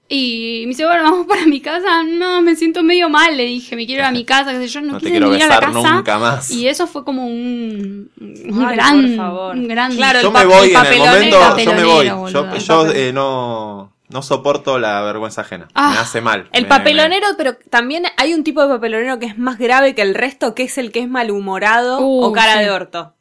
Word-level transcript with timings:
y 0.08 0.62
me 0.64 0.68
dice, 0.68 0.84
bueno, 0.86 1.02
vamos 1.02 1.26
para 1.26 1.46
mi 1.46 1.60
casa. 1.60 2.02
No, 2.04 2.40
me 2.42 2.54
siento 2.56 2.82
medio 2.82 3.08
mal, 3.08 3.36
le 3.36 3.44
dije, 3.44 3.74
me 3.76 3.86
quiero 3.86 4.02
ir 4.02 4.06
a 4.06 4.10
mi 4.12 4.24
casa, 4.26 4.52
qué 4.52 4.58
sé 4.58 4.68
yo, 4.68 4.80
no, 4.80 4.94
No 4.94 5.00
quiero 5.00 5.34
ir 5.34 5.42
a 5.42 5.46
la 5.48 5.56
besar 5.60 5.72
casa. 5.72 5.94
nunca 5.94 6.18
más. 6.18 6.50
Y 6.50 6.68
eso 6.68 6.86
fue 6.86 7.04
como 7.04 7.26
un, 7.26 8.10
un 8.20 8.64
Ay, 8.66 8.76
gran, 8.76 9.06
por 9.08 9.16
favor. 9.16 9.56
un 9.56 9.68
gran... 9.68 9.94
Claro, 9.96 10.20
Yo 10.22 10.30
me 10.30 10.44
voy 10.44 10.70
en 10.70 10.76
el 10.86 10.98
momento, 10.98 11.58
yo 11.58 11.72
me 11.74 11.84
voy. 11.84 12.08
boludo. 12.10 12.56
Yo, 12.58 12.86
eh, 12.90 13.12
no, 13.12 13.92
no 14.08 14.22
soporto 14.22 14.78
la 14.78 15.00
vergüenza 15.02 15.40
ajena. 15.40 15.68
Ah, 15.74 15.90
me 15.92 15.98
hace 15.98 16.20
mal. 16.20 16.48
El 16.52 16.62
Me- 16.64 16.68
papelonero, 16.68 17.26
pero 17.36 17.56
también 17.70 18.04
hay 18.16 18.32
un 18.34 18.44
tipo 18.44 18.62
de 18.62 18.68
papelonero 18.68 19.18
que 19.18 19.26
es 19.26 19.36
más 19.38 19.58
grave 19.58 19.94
que 19.94 20.02
el 20.02 20.14
resto, 20.14 20.54
que 20.54 20.62
es 20.64 20.78
el 20.78 20.92
que 20.92 21.00
es 21.00 21.08
malhumorado 21.08 22.00
Uh, 22.00 22.24
o 22.24 22.32
cara 22.32 22.54
sí. 22.54 22.58
de 22.60 22.70
orto. 22.70 23.14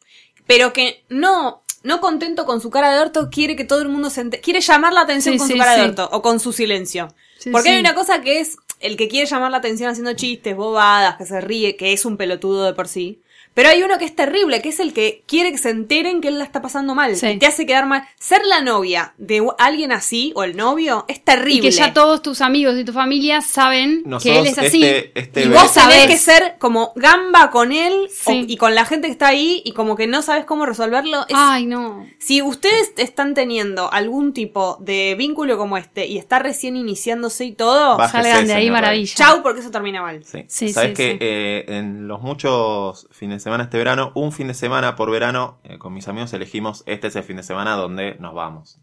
Pero 0.47 0.73
que 0.73 1.03
no, 1.09 1.63
no 1.86 2.01
contento 2.01 2.45
con 2.45 2.59
su 2.61 2.69
cara 2.69 2.91
de 2.93 2.99
orto, 2.99 3.29
quiere 3.31 3.55
que 3.55 3.63
todo 3.63 3.81
el 3.81 3.89
mundo 3.89 4.09
se 4.09 4.21
ente- 4.21 4.41
quiere 4.41 4.59
llamar 4.61 4.91
la 4.93 5.01
atención 5.01 5.33
Sí, 5.36 5.39
con 5.39 5.47
su 5.47 5.53
sí, 5.53 5.59
cara 5.59 5.75
de 5.77 5.83
orto 5.83 6.09
o 6.11 6.21
con 6.21 6.39
su 6.39 6.51
silencio. 6.51 7.07
Porque 7.51 7.69
hay 7.69 7.79
una 7.79 7.93
cosa 7.95 8.21
que 8.21 8.39
es 8.39 8.57
el 8.79 8.97
que 8.97 9.07
quiere 9.07 9.27
llamar 9.27 9.51
la 9.51 9.57
atención 9.57 9.89
haciendo 9.89 10.13
chistes, 10.13 10.55
bobadas, 10.55 11.15
que 11.17 11.25
se 11.25 11.39
ríe, 11.41 11.77
que 11.77 11.93
es 11.93 12.03
un 12.05 12.17
pelotudo 12.17 12.65
de 12.65 12.73
por 12.73 12.88
sí. 12.88 13.21
Pero 13.55 13.69
hay 13.69 13.81
uno 13.81 13.97
que 13.97 14.05
es 14.05 14.15
terrible, 14.15 14.61
que 14.61 14.69
es 14.69 14.79
el 14.79 14.93
que 14.93 15.23
quiere 15.27 15.51
que 15.51 15.57
se 15.57 15.71
enteren 15.71 16.21
que 16.21 16.27
él 16.27 16.37
la 16.37 16.43
está 16.43 16.61
pasando 16.61 16.93
mal. 16.93 17.15
Sí. 17.15 17.25
Y 17.27 17.39
te 17.39 17.47
hace 17.47 17.65
quedar 17.65 17.87
mal. 17.87 18.03
Ser 18.19 18.45
la 18.45 18.61
novia 18.61 19.13
de 19.17 19.41
alguien 19.57 19.91
así, 19.91 20.31
o 20.35 20.43
el 20.43 20.55
novio, 20.55 21.05
es 21.07 21.17
Y 21.17 21.21
terrible. 21.21 21.61
que 21.61 21.71
ya 21.71 21.93
todos 21.93 22.21
tus 22.21 22.41
amigos 22.41 22.77
y 22.77 22.83
tu 22.85 22.93
familia 22.93 23.41
saben 23.41 24.03
que 24.21 24.37
él 24.39 24.45
es 24.45 24.57
así. 24.59 24.83
este- 24.83 25.11
este 25.19 25.43
y 25.45 25.47
vos 25.47 25.71
sabés. 25.71 26.05
que 26.07 26.17
ser 26.17 26.57
como 26.59 26.91
gamba 26.95 27.49
con 27.49 27.71
él 27.71 27.93
o- 28.25 28.31
y 28.31 28.57
con 28.57 28.75
la 28.75 28.83
gente 28.85 29.07
que 29.07 29.13
está 29.13 29.29
ahí 29.29 29.61
y 29.65 29.71
como 29.71 29.95
que 29.95 30.05
no 30.05 30.21
sabes 30.21 30.45
cómo 30.45 30.65
resolverlo. 30.65 31.21
Es- 31.21 31.33
Ay, 31.35 31.65
no. 31.65 32.05
Si 32.19 32.41
ustedes 32.41 32.91
están 32.97 33.33
teniendo 33.35 33.91
algún 33.91 34.33
tipo 34.33 34.77
de 34.81 35.15
vínculo 35.17 35.57
como 35.57 35.77
este 35.77 36.05
y 36.07 36.17
está 36.17 36.39
recién 36.39 36.75
iniciándose 36.75 37.45
y 37.45 37.53
todo, 37.53 37.97
Bájese, 37.97 38.23
Salgan 38.23 38.47
de 38.47 38.53
ahí 38.53 38.69
maravilla. 38.69 39.15
chau 39.15 39.41
porque 39.41 39.61
eso 39.61 39.71
termina 39.71 40.01
mal. 40.01 40.23
Sí. 40.25 40.43
Sí, 40.49 40.73
Sabes 40.73 40.89
sí, 40.89 40.95
que 40.95 41.11
sí. 41.13 41.17
eh, 41.21 41.65
en 41.69 42.07
los 42.09 42.21
muchos 42.21 43.07
fines 43.11 43.44
semana 43.45 43.63
este 43.65 43.77
verano, 43.77 44.11
un 44.15 44.31
fin 44.31 44.47
de 44.47 44.53
semana 44.55 44.95
por 44.95 45.11
verano, 45.11 45.59
eh, 45.63 45.77
con 45.77 45.93
mis 45.93 46.07
amigos 46.07 46.33
elegimos 46.33 46.83
este 46.87 47.07
es 47.07 47.15
el 47.15 47.23
fin 47.23 47.37
de 47.37 47.43
semana 47.43 47.75
donde 47.75 48.15
nos 48.19 48.33
vamos. 48.33 48.79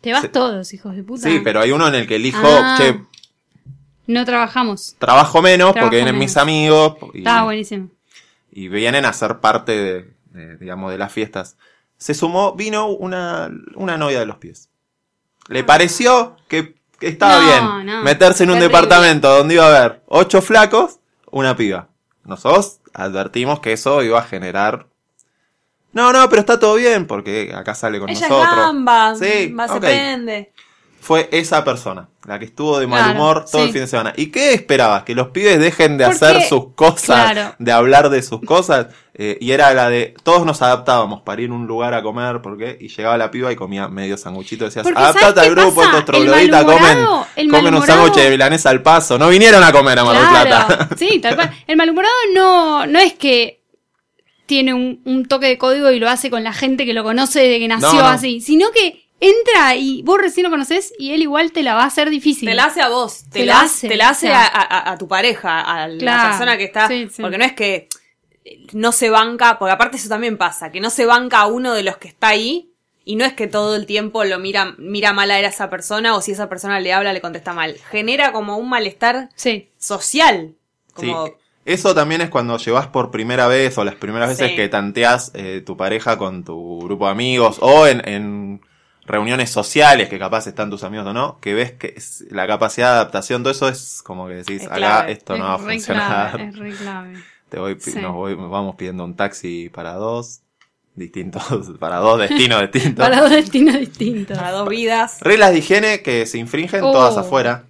Te 0.00 0.12
vas 0.12 0.30
todos, 0.30 0.72
hijos 0.72 0.94
de 0.94 1.02
puta. 1.02 1.22
Sí, 1.28 1.40
pero 1.42 1.60
hay 1.60 1.72
uno 1.72 1.88
en 1.88 1.96
el 1.96 2.06
que 2.06 2.14
elijo, 2.16 2.46
Ah. 2.46 2.76
che, 2.78 3.00
No 4.06 4.24
trabajamos. 4.24 4.94
trabajo 5.00 5.42
menos 5.42 5.72
Trabajo 5.72 5.80
porque 5.86 5.96
vienen 5.96 6.14
menos. 6.14 6.28
mis 6.30 6.36
amigos 6.36 6.94
y, 7.12 7.18
Estaba 7.18 7.42
buenísimo. 7.42 7.88
y 8.52 8.68
vienen 8.68 9.04
a 9.04 9.12
ser 9.12 9.40
parte 9.40 9.72
de, 9.72 10.14
de, 10.30 10.56
digamos, 10.58 10.92
de 10.92 10.98
las 10.98 11.12
fiestas. 11.12 11.56
Se 11.98 12.14
sumó, 12.14 12.54
vino 12.54 12.86
una, 12.88 13.50
una 13.74 13.96
novia 13.96 14.20
de 14.20 14.26
los 14.26 14.36
pies. 14.36 14.68
Le 15.48 15.64
pareció 15.64 16.36
que, 16.46 16.76
que 17.00 17.08
estaba 17.08 17.40
No, 17.40 17.46
bien 17.46 17.86
no. 17.86 18.02
meterse 18.04 18.44
en 18.44 18.50
un 18.50 18.56
Terrible. 18.58 18.74
departamento 18.78 19.36
donde 19.36 19.54
iba 19.54 19.64
a 19.64 19.76
haber 19.76 20.02
ocho 20.06 20.40
flacos, 20.40 21.00
una 21.32 21.56
piba. 21.56 21.88
Nosotros 22.24 22.80
advertimos 22.96 23.60
que 23.60 23.72
eso 23.72 24.02
iba 24.02 24.18
a 24.18 24.22
generar... 24.22 24.88
No, 25.92 26.12
no, 26.12 26.28
pero 26.28 26.40
está 26.40 26.58
todo 26.58 26.74
bien 26.74 27.06
porque 27.06 27.54
acá 27.54 27.74
sale 27.74 27.98
con 27.98 28.10
Ella 28.10 28.28
nosotros. 28.28 28.50
es 28.50 28.56
gamba, 28.56 29.14
Sí, 29.14 29.56
se 29.72 29.80
prende. 29.80 30.52
Fue 31.00 31.28
esa 31.32 31.64
persona, 31.64 32.08
la 32.26 32.38
que 32.38 32.44
estuvo 32.46 32.78
de 32.80 32.86
mal 32.86 33.04
Claro, 33.04 33.18
humor 33.20 33.44
todo 33.50 33.62
el 33.64 33.70
fin 33.70 33.82
de 33.82 33.86
semana. 33.86 34.12
¿Y 34.16 34.26
qué 34.26 34.52
esperabas? 34.52 35.04
¿Que 35.04 35.14
los 35.14 35.28
pibes 35.28 35.58
dejen 35.60 35.96
de 35.96 36.06
Porque- 36.06 36.24
hacer 36.24 36.42
sus 36.48 36.74
cosas, 36.74 37.32
claro. 37.32 37.54
de 37.58 37.72
hablar 37.72 38.10
de 38.10 38.22
sus 38.22 38.40
cosas? 38.42 38.88
Eh, 39.14 39.38
y 39.40 39.52
era 39.52 39.72
la 39.72 39.88
de, 39.88 40.14
todos 40.24 40.44
nos 40.44 40.60
adaptábamos 40.60 41.22
para 41.22 41.40
ir 41.40 41.50
a 41.50 41.54
un 41.54 41.66
lugar 41.66 41.94
a 41.94 42.02
comer, 42.02 42.42
porque 42.42 42.76
Y 42.80 42.88
llegaba 42.88 43.16
la 43.16 43.30
piba 43.30 43.50
y 43.52 43.56
comía 43.56 43.88
medio 43.88 44.16
sanguchito. 44.18 44.64
Decías, 44.66 44.86
adaptate 44.86 45.20
¿sabes 45.20 45.38
al 45.38 45.54
grupo, 45.54 45.76
pasa? 45.76 45.88
estos 45.90 46.04
trogloditas 46.04 46.64
comen, 46.64 47.50
comen 47.50 47.74
un 47.74 47.82
sándwich 47.86 48.14
de 48.14 48.30
milanesa 48.30 48.70
al 48.70 48.82
paso. 48.82 49.16
No 49.18 49.28
vinieron 49.28 49.62
a 49.62 49.72
comer 49.72 49.98
a 50.00 50.04
Mar 50.04 50.16
del 50.18 50.28
Plata. 50.28 50.88
Sí, 50.98 51.18
tal 51.20 51.36
cual. 51.36 51.50
El 51.66 51.76
malhumorado 51.76 52.14
no, 52.34 52.86
no 52.86 52.98
es 52.98 53.14
que 53.14 53.62
tiene 54.46 54.74
un, 54.74 55.00
un 55.04 55.26
toque 55.26 55.46
de 55.46 55.58
código 55.58 55.90
y 55.90 55.98
lo 55.98 56.08
hace 56.08 56.28
con 56.30 56.44
la 56.44 56.52
gente 56.52 56.84
que 56.84 56.92
lo 56.92 57.02
conoce 57.02 57.40
desde 57.40 57.58
que 57.58 57.68
nació 57.68 57.92
No, 57.94 58.00
no. 58.00 58.06
así, 58.06 58.40
sino 58.40 58.70
que 58.72 59.05
entra 59.20 59.76
y 59.76 60.02
vos 60.02 60.18
recién 60.20 60.44
lo 60.44 60.50
conoces 60.50 60.92
y 60.98 61.12
él 61.12 61.22
igual 61.22 61.52
te 61.52 61.62
la 61.62 61.74
va 61.74 61.82
a 61.82 61.86
hacer 61.86 62.10
difícil. 62.10 62.48
Te 62.48 62.54
la 62.54 62.64
hace 62.66 62.82
a 62.82 62.88
vos, 62.88 63.24
te, 63.30 63.40
Te 63.40 63.46
la 63.46 63.54
la 63.54 63.60
hace, 63.62 63.88
te 63.88 63.96
la 63.96 64.08
hace 64.10 64.26
o 64.26 64.30
sea. 64.30 64.46
a, 64.46 64.62
a- 64.62 64.92
a 64.92 64.98
tu 64.98 65.08
pareja, 65.08 65.60
a 65.60 65.88
la 65.88 65.98
Claro, 65.98 66.28
persona 66.30 66.56
que 66.56 66.64
está. 66.64 66.88
sí, 66.88 67.08
sí. 67.10 67.22
Porque 67.22 67.38
no 67.38 67.44
es 67.44 67.52
que 67.54 67.88
no 68.72 68.92
se 68.92 69.10
banca, 69.10 69.58
porque 69.58 69.72
aparte 69.72 69.96
eso 69.96 70.08
también 70.08 70.36
pasa, 70.36 70.70
que 70.70 70.80
no 70.80 70.90
se 70.90 71.06
banca 71.06 71.40
a 71.40 71.46
uno 71.46 71.72
de 71.74 71.82
los 71.82 71.96
que 71.96 72.08
está 72.08 72.28
ahí. 72.28 72.70
Y 73.08 73.14
no 73.14 73.24
es 73.24 73.34
que 73.34 73.46
todo 73.46 73.76
el 73.76 73.86
tiempo 73.86 74.24
lo 74.24 74.40
mira, 74.40 74.74
mira 74.78 75.12
mal 75.12 75.30
a 75.30 75.38
esa 75.38 75.70
persona 75.70 76.16
o 76.16 76.20
si 76.20 76.32
esa 76.32 76.48
persona 76.48 76.80
le 76.80 76.92
habla 76.92 77.12
le 77.12 77.20
contesta 77.20 77.52
mal. 77.52 77.76
Genera 77.88 78.32
como 78.32 78.56
un 78.58 78.68
malestar 78.68 79.28
Sí, 79.36 79.70
social. 79.78 80.56
Sí. 80.98 81.06
Como, 81.06 81.30
Eso 81.64 81.94
también 81.94 82.20
es 82.20 82.30
cuando 82.30 82.56
llevas 82.58 82.88
por 82.88 83.12
primera 83.12 83.46
vez 83.46 83.78
o 83.78 83.84
las 83.84 83.94
primeras 83.94 84.30
veces 84.30 84.48
Sí. 84.50 84.56
que 84.56 84.68
tanteas 84.68 85.30
eh, 85.34 85.62
tu 85.64 85.76
pareja 85.76 86.18
con 86.18 86.42
tu 86.42 86.80
grupo 86.80 87.04
de 87.06 87.12
amigos 87.12 87.58
o 87.60 87.86
en, 87.86 88.06
en 88.08 88.60
reuniones 89.06 89.50
sociales 89.50 90.08
que 90.08 90.18
capaz 90.18 90.46
están 90.46 90.68
tus 90.70 90.82
amigos 90.84 91.06
o 91.06 91.12
no, 91.12 91.38
que 91.40 91.54
ves 91.54 91.72
que 91.72 91.94
es- 91.96 92.24
la 92.30 92.46
capacidad 92.46 92.88
de 92.88 92.94
adaptación, 92.96 93.42
todo 93.42 93.52
eso 93.52 93.68
es 93.68 94.02
como 94.04 94.26
que 94.28 94.34
decís, 94.34 94.62
Es 94.62 94.70
acá 94.70 95.08
esto 95.08 95.34
es 95.34 95.40
no 95.40 95.46
va 95.46 95.54
a 95.54 95.58
funcionar. 95.58 96.30
clave, 96.32 96.48
es 96.48 96.56
re 96.58 96.70
clave. 96.72 97.14
Te 97.48 97.58
voy, 97.60 97.76
Sí. 97.78 97.94
nos 98.00 98.12
voy- 98.14 98.34
vamos 98.34 98.74
pidiendo 98.76 99.04
un 99.04 99.14
taxi 99.14 99.68
para 99.68 99.92
dos, 99.94 100.40
distintos, 100.94 101.42
para 101.78 101.96
dos 101.98 102.18
destinos 102.18 102.60
distintos. 102.62 103.04
Para 103.04 103.20
dos 103.20 103.30
destinos 103.30 103.78
distintos. 103.78 104.36
para 104.36 104.50
dos 104.50 104.68
vidas, 104.68 105.18
Reglas 105.20 105.52
de 105.52 105.58
higiene 105.58 106.02
que 106.02 106.26
se 106.26 106.38
infringen 106.38 106.82
Oh. 106.82 106.92
todas 106.92 107.16
afuera. 107.16 107.64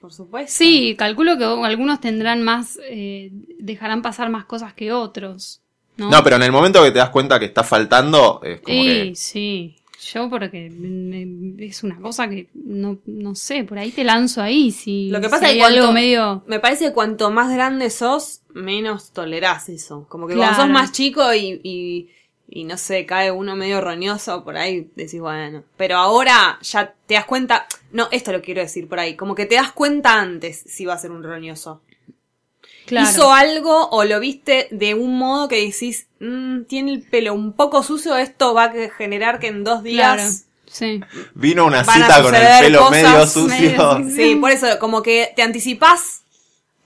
por 0.00 0.12
supuesto. 0.12 0.50
Sí, 0.52 0.96
calculo 0.98 1.38
que 1.38 1.44
algunos 1.44 2.00
tendrán 2.00 2.42
más, 2.42 2.76
eh, 2.90 3.30
dejarán 3.60 4.02
pasar 4.02 4.30
más 4.30 4.44
cosas 4.46 4.74
que 4.74 4.90
otros. 4.92 5.60
No, 5.96 6.10
No, 6.10 6.24
pero 6.24 6.34
en 6.36 6.42
el 6.42 6.50
momento 6.50 6.82
que 6.82 6.90
te 6.90 6.98
das 6.98 7.10
cuenta 7.10 7.38
que 7.38 7.44
está 7.44 7.62
faltando, 7.62 8.40
es 8.42 8.60
como 8.62 8.82
Sí, 8.82 8.88
que... 8.88 9.12
sí. 9.14 9.76
Yo 10.04 10.28
porque 10.28 10.68
me- 10.70 11.64
es 11.64 11.82
una 11.84 11.96
cosa 12.00 12.28
que 12.28 12.48
no, 12.54 12.98
no 13.06 13.34
sé, 13.36 13.62
por 13.64 13.78
ahí 13.78 13.90
te 13.92 14.02
lanzo 14.04 14.42
ahí. 14.42 14.70
Si, 14.72 15.08
Lo 15.10 15.20
que 15.20 15.26
si 15.26 15.30
pasa 15.30 15.46
es 15.46 15.52
que 15.52 15.58
cuanto, 15.60 15.80
algo 15.80 15.92
medio. 15.92 16.42
me 16.48 16.58
parece 16.58 16.86
que 16.86 16.92
cuanto 16.92 17.30
más 17.30 17.52
grande 17.54 17.88
sos, 17.90 18.40
menos 18.52 19.12
tolerás 19.12 19.68
eso. 19.68 20.06
Como 20.08 20.26
que 20.26 20.34
Claro. 20.34 20.54
cuando 20.54 20.62
sos 20.64 20.72
más 20.72 20.92
chico 20.92 21.32
y, 21.34 21.60
y, 21.62 22.10
y 22.48 22.64
no 22.64 22.76
sé, 22.78 23.06
cae 23.06 23.30
uno 23.30 23.54
medio 23.54 23.80
roñoso, 23.80 24.42
por 24.42 24.56
ahí 24.56 24.90
decís, 24.96 25.20
bueno. 25.20 25.62
Pero 25.76 25.96
ahora 25.98 26.58
ya 26.62 26.94
te 27.06 27.14
das 27.14 27.24
cuenta, 27.26 27.66
no, 27.92 28.08
esto 28.10 28.32
lo 28.32 28.42
quiero 28.42 28.60
decir 28.60 28.88
por 28.88 28.98
ahí, 28.98 29.14
como 29.14 29.34
que 29.36 29.46
te 29.46 29.54
das 29.54 29.70
cuenta 29.72 30.20
antes 30.20 30.58
si 30.66 30.84
va 30.84 30.94
a 30.94 30.98
ser 30.98 31.12
un 31.12 31.22
roñoso. 31.22 31.80
Claro. 32.86 33.08
Hizo 33.08 33.32
algo 33.32 33.88
o 33.90 34.04
lo 34.04 34.18
viste 34.20 34.68
de 34.70 34.94
un 34.94 35.16
modo 35.18 35.48
que 35.48 35.64
decís, 35.64 36.06
"Mm, 36.20 36.62
tiene 36.64 36.92
el 36.92 37.02
pelo 37.02 37.32
un 37.34 37.52
poco 37.52 37.82
sucio, 37.82 38.16
esto 38.16 38.54
va 38.54 38.64
a 38.64 38.72
generar 38.96 39.38
que 39.38 39.48
en 39.48 39.64
dos 39.64 39.82
días... 39.82 40.14
Claro. 40.16 40.30
Sí. 40.66 41.00
Vino 41.34 41.66
una 41.66 41.84
cita 41.84 42.22
con 42.22 42.34
el 42.34 42.40
pelo 42.64 42.90
medio 42.90 43.26
sucio. 43.26 43.48
medio- 43.48 44.10
Sí, 44.16 44.36
por 44.36 44.50
eso, 44.50 44.78
como 44.78 45.02
que 45.02 45.32
te 45.36 45.42
anticipás 45.42 46.22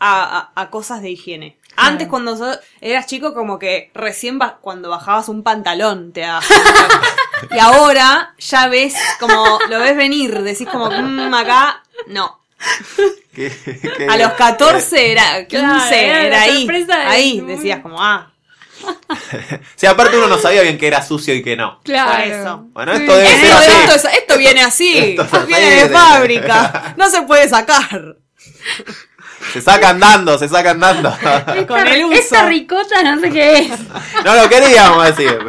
a, 0.00 0.50
a- 0.54 0.60
a 0.62 0.70
cosas 0.70 1.02
de 1.02 1.10
higiene. 1.10 1.56
Antes, 1.76 2.08
cuando 2.08 2.36
so- 2.36 2.58
eras 2.80 3.06
chico, 3.06 3.32
como 3.34 3.58
que 3.58 3.90
recién 3.94 4.38
ba- 4.38 4.58
cuando 4.60 4.88
bajabas 4.90 5.28
un 5.28 5.42
pantalón 5.42 6.12
te. 6.12 6.24
Y 7.54 7.58
ahora 7.58 8.34
ya 8.38 8.66
ves, 8.68 8.94
como 9.20 9.58
lo 9.68 9.78
ves 9.78 9.94
venir, 9.96 10.42
decís 10.42 10.66
como, 10.68 10.90
"Mm, 10.90 11.32
acá, 11.34 11.82
no. 12.08 12.40
Que- 13.34 13.50
que- 13.50 14.06
A 14.08 14.16
los 14.16 14.32
14 14.32 15.12
era, 15.12 15.46
15 15.46 15.48
Claro, 15.48 15.84
era 15.94 16.24
era, 16.24 16.40
ahí. 16.42 16.66
Ahí 17.06 17.40
decías 17.42 17.80
como, 17.80 18.02
ah. 18.02 18.32
Sí, 19.76 19.86
aparte 19.86 20.16
uno 20.16 20.26
no 20.26 20.38
sabía 20.38 20.62
bien 20.62 20.78
que 20.78 20.86
era 20.86 21.02
sucio 21.02 21.34
y 21.34 21.42
que 21.42 21.54
no. 21.56 21.80
Claro. 21.82 22.12
Por 22.12 22.20
eso. 22.32 22.66
Bueno, 22.72 22.92
esto 22.92 23.14
debe 23.16 23.28
Esto, 23.28 23.40
ser 23.46 23.52
así. 23.52 23.70
esto, 23.82 23.94
es- 24.08 24.18
esto 24.18 24.38
viene 24.38 24.62
así, 24.62 24.98
Esto 25.18 25.46
viene 25.46 25.70
de 25.70 25.88
de- 25.88 25.94
fábrica, 25.94 26.94
no 26.96 27.10
se 27.10 27.22
puede 27.22 27.48
sacar. 27.48 28.16
Se 29.52 29.60
sacan 29.60 29.98
dando, 30.00 30.38
se 30.38 30.48
sacan 30.48 30.78
dando. 30.80 31.08
Esta, 31.08 31.66
Con 31.66 31.86
el 31.86 32.04
uso. 32.04 32.14
esta 32.14 32.46
ricota 32.48 33.02
no 33.02 33.20
sé 33.20 33.30
qué 33.30 33.58
es. 33.58 33.70
No 34.24 34.34
lo 34.34 34.48
queríamos 34.48 35.04
decir. 35.16 35.38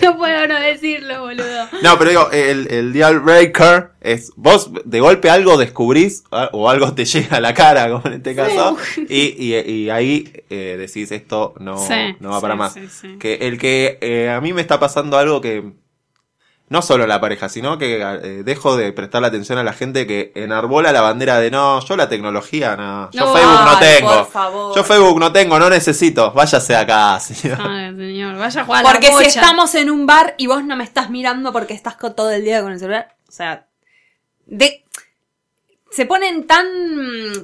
No 0.00 0.16
puedo 0.16 0.46
no 0.46 0.58
decirlo, 0.58 1.20
boludo. 1.20 1.68
No, 1.82 1.98
pero 1.98 2.10
digo, 2.10 2.30
el, 2.30 2.68
el 2.72 2.92
deal 2.92 3.20
breaker 3.20 3.90
es 4.00 4.32
vos 4.36 4.70
de 4.84 5.00
golpe 5.00 5.28
algo 5.28 5.58
descubrís 5.58 6.24
o 6.30 6.70
algo 6.70 6.94
te 6.94 7.04
llega 7.04 7.36
a 7.36 7.40
la 7.40 7.52
cara, 7.52 7.90
como 7.90 8.02
en 8.06 8.14
este 8.14 8.34
caso, 8.34 8.76
y, 9.08 9.34
y, 9.36 9.54
y 9.58 9.90
ahí 9.90 10.32
eh, 10.48 10.76
decís 10.78 11.10
esto 11.12 11.52
no, 11.60 11.76
Sí, 11.76 12.16
no 12.20 12.30
va 12.30 12.40
para 12.40 12.54
sí, 12.54 12.58
más. 12.58 12.72
sí, 12.74 12.88
sí. 12.88 13.16
Que 13.18 13.34
el 13.42 13.58
que 13.58 13.98
eh, 14.00 14.30
a 14.30 14.40
mí 14.40 14.52
me 14.54 14.62
está 14.62 14.80
pasando 14.80 15.18
algo 15.18 15.40
que 15.42 15.72
no 16.70 16.82
solo 16.82 17.06
la 17.06 17.20
pareja, 17.20 17.48
sino 17.48 17.78
que 17.78 18.00
eh, 18.02 18.42
dejo 18.44 18.76
de 18.76 18.92
prestarle 18.92 19.28
atención 19.28 19.58
a 19.58 19.62
la 19.62 19.72
gente 19.72 20.06
que 20.06 20.32
enarbola 20.34 20.92
la 20.92 21.00
bandera 21.00 21.38
de 21.40 21.50
no, 21.50 21.80
yo 21.84 21.96
la 21.96 22.08
tecnología 22.08 22.76
no, 22.76 23.10
yo 23.10 23.24
No, 23.24 23.32
Facebook 23.32 23.64
no 23.64 23.78
tengo, 23.78 24.10
por 24.18 24.30
favor. 24.30 24.76
yo 24.76 24.84
Facebook 24.84 25.18
no 25.20 25.32
tengo, 25.32 25.58
no 25.58 25.70
necesito, 25.70 26.32
váyase 26.32 26.76
acá, 26.76 27.18
señor. 27.20 27.58
Ay, 27.60 27.96
señor, 27.96 28.36
vaya 28.36 28.60
a 28.60 28.64
jugar 28.64 28.80
a 28.80 28.82
la 28.82 28.92
Porque 28.92 29.12
si 29.12 29.24
estamos 29.24 29.74
en 29.74 29.90
un 29.90 30.06
bar 30.06 30.34
y 30.36 30.46
vos 30.46 30.62
no 30.64 30.76
me 30.76 30.84
estás 30.84 31.10
mirando 31.10 31.52
porque 31.52 31.74
estás 31.74 31.96
todo 31.98 32.30
el 32.30 32.44
día 32.44 32.62
con 32.62 32.72
el 32.72 32.78
celular, 32.78 33.14
o 33.28 33.32
sea, 33.32 33.66
de 34.46 34.84
se 35.90 36.04
ponen 36.04 36.46
tan 36.46 36.66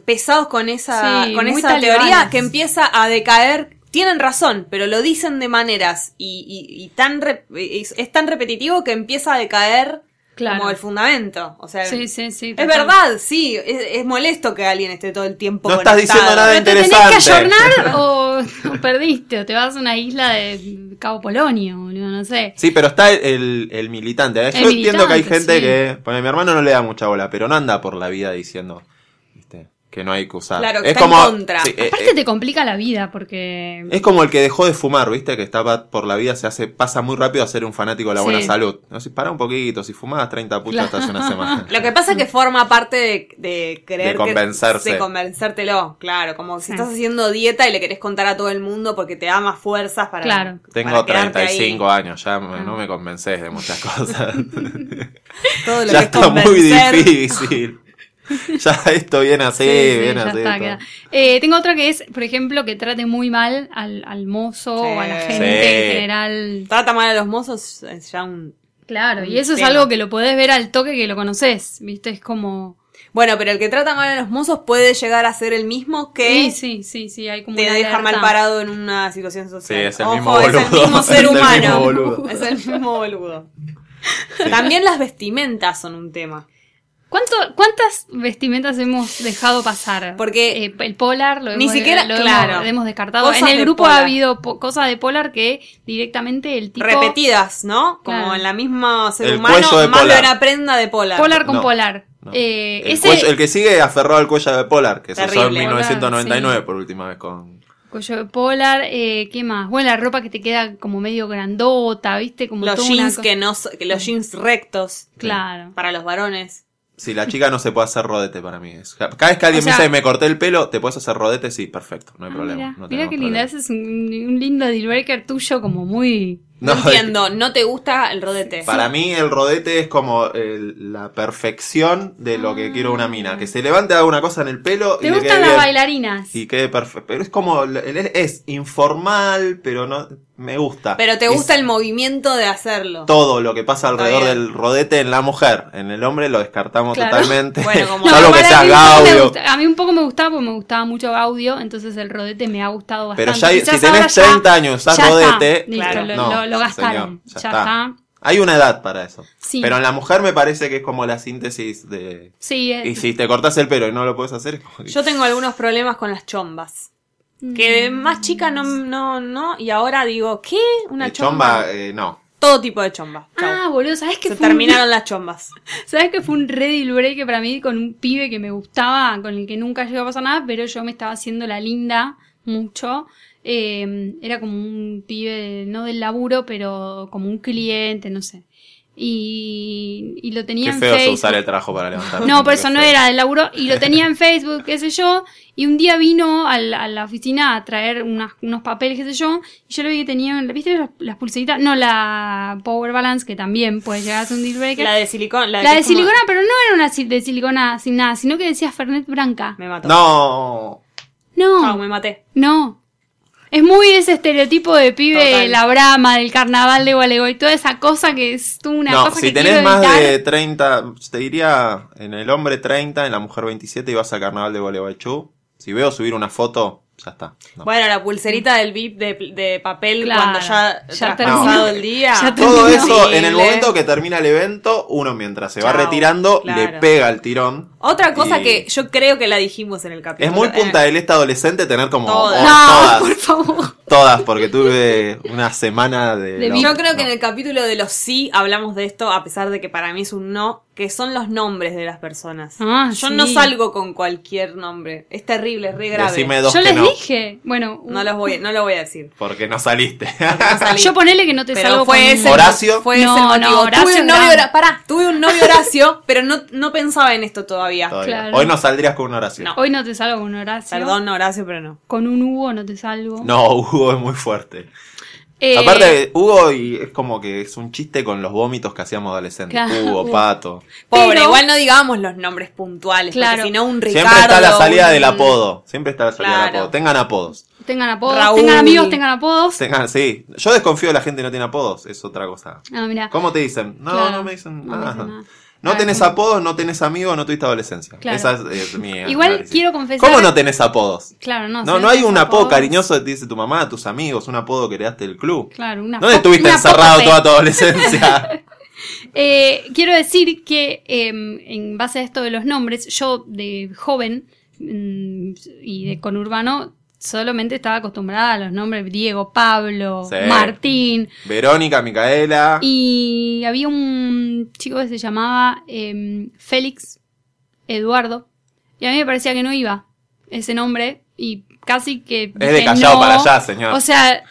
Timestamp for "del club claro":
305.07-305.83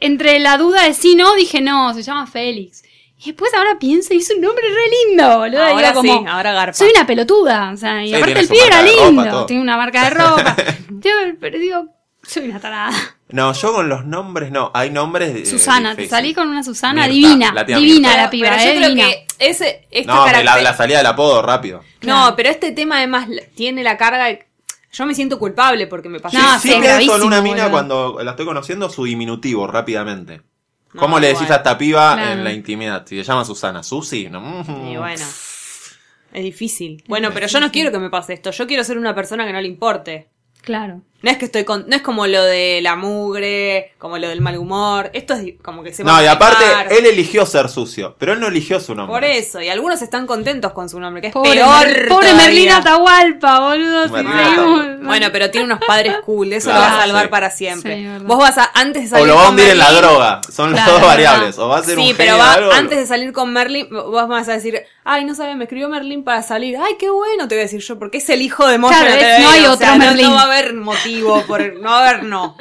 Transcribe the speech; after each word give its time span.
entre 0.00 0.38
la 0.40 0.56
duda 0.56 0.84
de 0.84 0.94
sí 0.94 1.14
no, 1.14 1.34
dije 1.34 1.60
no, 1.60 1.92
se 1.94 2.02
llama 2.02 2.26
Félix. 2.26 2.82
Y 3.22 3.26
después 3.32 3.52
ahora 3.54 3.78
pienso 3.78 4.14
y 4.14 4.18
es 4.18 4.30
un 4.34 4.40
nombre 4.40 4.64
re 4.64 5.08
lindo, 5.10 5.38
boludo. 5.38 5.62
Ahora 5.62 5.92
como, 5.92 6.18
sí, 6.20 6.24
ahora 6.26 6.52
garpa. 6.52 6.72
soy 6.72 6.90
una 6.94 7.06
pelotuda, 7.06 7.70
o 7.72 7.76
sea, 7.76 8.02
y 8.04 8.08
Sí, 8.08 8.14
aparte 8.14 8.40
el 8.40 8.48
pibe 8.48 8.66
era 8.66 8.80
ropa, 8.80 8.92
lindo, 9.22 9.46
tiene 9.46 9.62
una 9.62 9.76
marca 9.76 10.04
de 10.04 10.10
ropa. 10.10 10.56
Yo- 10.88 11.10
pero 11.38 11.58
digo, 11.58 11.86
soy 12.22 12.44
una 12.48 12.58
tarada. 12.60 12.90
No, 13.28 13.52
yo 13.52 13.72
con 13.74 13.88
los 13.88 14.04
nombres 14.06 14.50
no. 14.50 14.70
Hay 14.74 14.90
nombres. 14.90 15.36
eh, 15.36 15.46
Susana, 15.46 15.94
te 15.94 16.08
salí 16.08 16.32
con 16.34 16.48
una 16.48 16.64
Susana 16.64 17.06
Mirta, 17.06 17.12
divina, 17.12 17.52
la 17.52 17.64
divina 17.64 18.08
Mirta. 18.08 18.16
la 18.22 18.30
piba, 18.30 18.48
pero 18.50 18.60
eh, 18.62 18.66
yo 18.66 18.72
creo 18.78 18.88
divina. 18.88 19.08
que 19.08 19.26
ese, 19.38 19.86
No, 20.06 20.26
la, 20.26 20.60
la 20.62 20.74
salida 20.76 20.98
del 20.98 21.06
apodo 21.06 21.42
rápido. 21.42 21.82
No, 22.02 22.34
pero 22.36 22.48
este 22.48 22.72
tema 22.72 22.96
además 22.98 23.28
tiene 23.54 23.82
la 23.84 23.96
carga 23.96 24.24
de... 24.26 24.46
Yo 24.92 25.06
me 25.06 25.14
siento 25.14 25.38
culpable 25.38 25.86
porque 25.86 26.08
me 26.08 26.18
pasó. 26.18 26.36
No, 26.36 26.54
sí, 26.58 26.68
sí, 26.68 26.68
sí 26.68 26.68
pienso 26.68 26.76
en 26.78 26.82
gravísimo, 26.82 27.26
una 27.26 27.40
mina 27.42 27.56
boludo. 27.68 27.70
cuando 27.70 28.18
la 28.24 28.30
estoy 28.32 28.46
conociendo 28.46 28.90
su 28.90 29.04
diminutivo 29.04 29.66
rápidamente. 29.68 30.40
No, 30.92 31.00
¿Cómo 31.00 31.18
le 31.20 31.28
decís 31.28 31.42
igual. 31.42 31.52
a 31.52 31.56
esta 31.56 31.78
piba 31.78 32.14
Claro. 32.14 32.32
en 32.32 32.44
la 32.44 32.52
intimidad? 32.52 33.06
Si 33.06 33.16
se 33.16 33.22
llama 33.24 33.44
Susana, 33.44 33.82
Susi, 33.82 34.28
no. 34.28 34.64
Y 34.90 34.96
bueno. 34.96 35.24
Es 36.32 36.44
difícil. 36.44 37.02
Bueno, 37.08 37.30
pero 37.34 37.46
yo 37.46 37.60
no 37.60 37.70
quiero 37.72 37.90
que 37.90 37.98
me 37.98 38.10
pase 38.10 38.32
esto. 38.34 38.50
Yo 38.50 38.66
quiero 38.66 38.84
ser 38.84 38.98
una 38.98 39.14
persona 39.14 39.46
que 39.46 39.52
no 39.52 39.60
le 39.60 39.68
importe. 39.68 40.28
Claro. 40.62 41.02
No 41.22 41.30
es 41.30 41.36
que 41.36 41.44
estoy 41.44 41.64
con, 41.64 41.84
no 41.88 41.96
es 41.96 42.02
como 42.02 42.26
lo 42.26 42.42
de 42.42 42.80
la 42.82 42.96
mugre, 42.96 43.92
como 43.98 44.16
lo 44.18 44.28
del 44.28 44.40
mal 44.40 44.56
humor. 44.56 45.10
Esto 45.12 45.34
es 45.34 45.54
como 45.62 45.82
que 45.82 45.92
se 45.92 46.02
va 46.02 46.12
No, 46.12 46.18
a 46.18 46.24
y 46.24 46.26
aparte, 46.26 46.64
él 46.90 47.04
eligió 47.06 47.44
ser 47.46 47.68
sucio, 47.68 48.16
pero 48.18 48.32
él 48.32 48.40
no 48.40 48.46
eligió 48.48 48.80
su 48.80 48.94
nombre. 48.94 49.12
Por 49.14 49.24
eso, 49.24 49.60
y 49.60 49.68
algunos 49.68 50.00
están 50.02 50.26
contentos 50.26 50.72
con 50.72 50.88
su 50.88 50.98
nombre, 50.98 51.20
que 51.20 51.28
es 51.28 51.32
Pobre, 51.34 51.52
peor. 51.54 51.86
Mer- 51.86 52.08
pobre 52.08 52.28
todavía. 52.28 52.46
Merlina 52.46 52.76
Atahualpa, 52.78 53.60
boludo. 53.60 54.08
Merlina 54.08 54.52
Atahualpa. 54.52 55.06
Bueno, 55.06 55.26
pero 55.32 55.50
tiene 55.50 55.66
unos 55.66 55.80
padres 55.86 56.16
cool, 56.24 56.52
eso 56.52 56.70
Claro, 56.70 56.80
lo 56.84 56.86
va 56.90 56.96
a 56.96 57.00
salvar 57.02 57.22
sí. 57.24 57.28
para 57.30 57.50
siempre. 57.50 57.96
Sí. 57.96 58.24
Vos 58.24 58.38
vas 58.38 58.58
a, 58.58 58.70
antes 58.74 59.02
de 59.02 59.06
O 59.08 59.10
salir 59.10 59.26
lo 59.28 59.36
va 59.36 59.46
a 59.46 59.50
hundir 59.50 59.68
en 59.68 59.78
la 59.78 59.92
droga. 59.92 60.40
Son 60.50 60.72
las 60.72 60.80
Claro, 60.84 60.92
dos 60.92 61.02
es 61.02 61.06
variables. 61.08 61.58
O 61.58 61.68
va 61.68 61.78
a 61.78 61.82
ser 61.82 61.98
un 61.98 62.04
Sí, 62.04 62.14
genio 62.14 62.16
pero 62.18 62.38
va, 62.38 62.52
algo, 62.54 62.72
antes 62.72 62.98
de 62.98 63.06
salir 63.06 63.32
con 63.32 63.52
Merlin, 63.52 63.88
vos 63.90 64.28
vas 64.28 64.48
a 64.48 64.52
decir, 64.52 64.82
ay, 65.04 65.24
no 65.24 65.34
sabes, 65.34 65.56
me 65.56 65.64
escribió 65.64 65.88
Merlin 65.88 66.24
para 66.24 66.42
salir. 66.42 66.76
Ay, 66.78 66.94
qué 66.98 67.10
bueno, 67.10 67.48
te 67.48 67.54
voy 67.56 67.60
a 67.60 67.64
decir 67.64 67.80
yo, 67.80 67.98
porque 67.98 68.18
es 68.18 68.30
el 68.30 68.40
hijo 68.42 68.66
de 68.66 68.78
Moya. 68.78 68.98
Claro, 68.98 69.20
no, 69.38 69.44
no 69.44 69.50
hay 69.50 69.60
o 69.66 69.72
otro 69.72 69.78
sea, 69.86 69.96
no- 69.96 70.04
Merlín. 70.04 70.26
No, 70.28 70.34
va 70.34 70.42
a 70.42 70.46
haber 70.46 70.74
motivo, 70.74 71.09
por, 71.46 71.74
no 71.80 71.90
haber 71.94 72.24
no. 72.24 72.56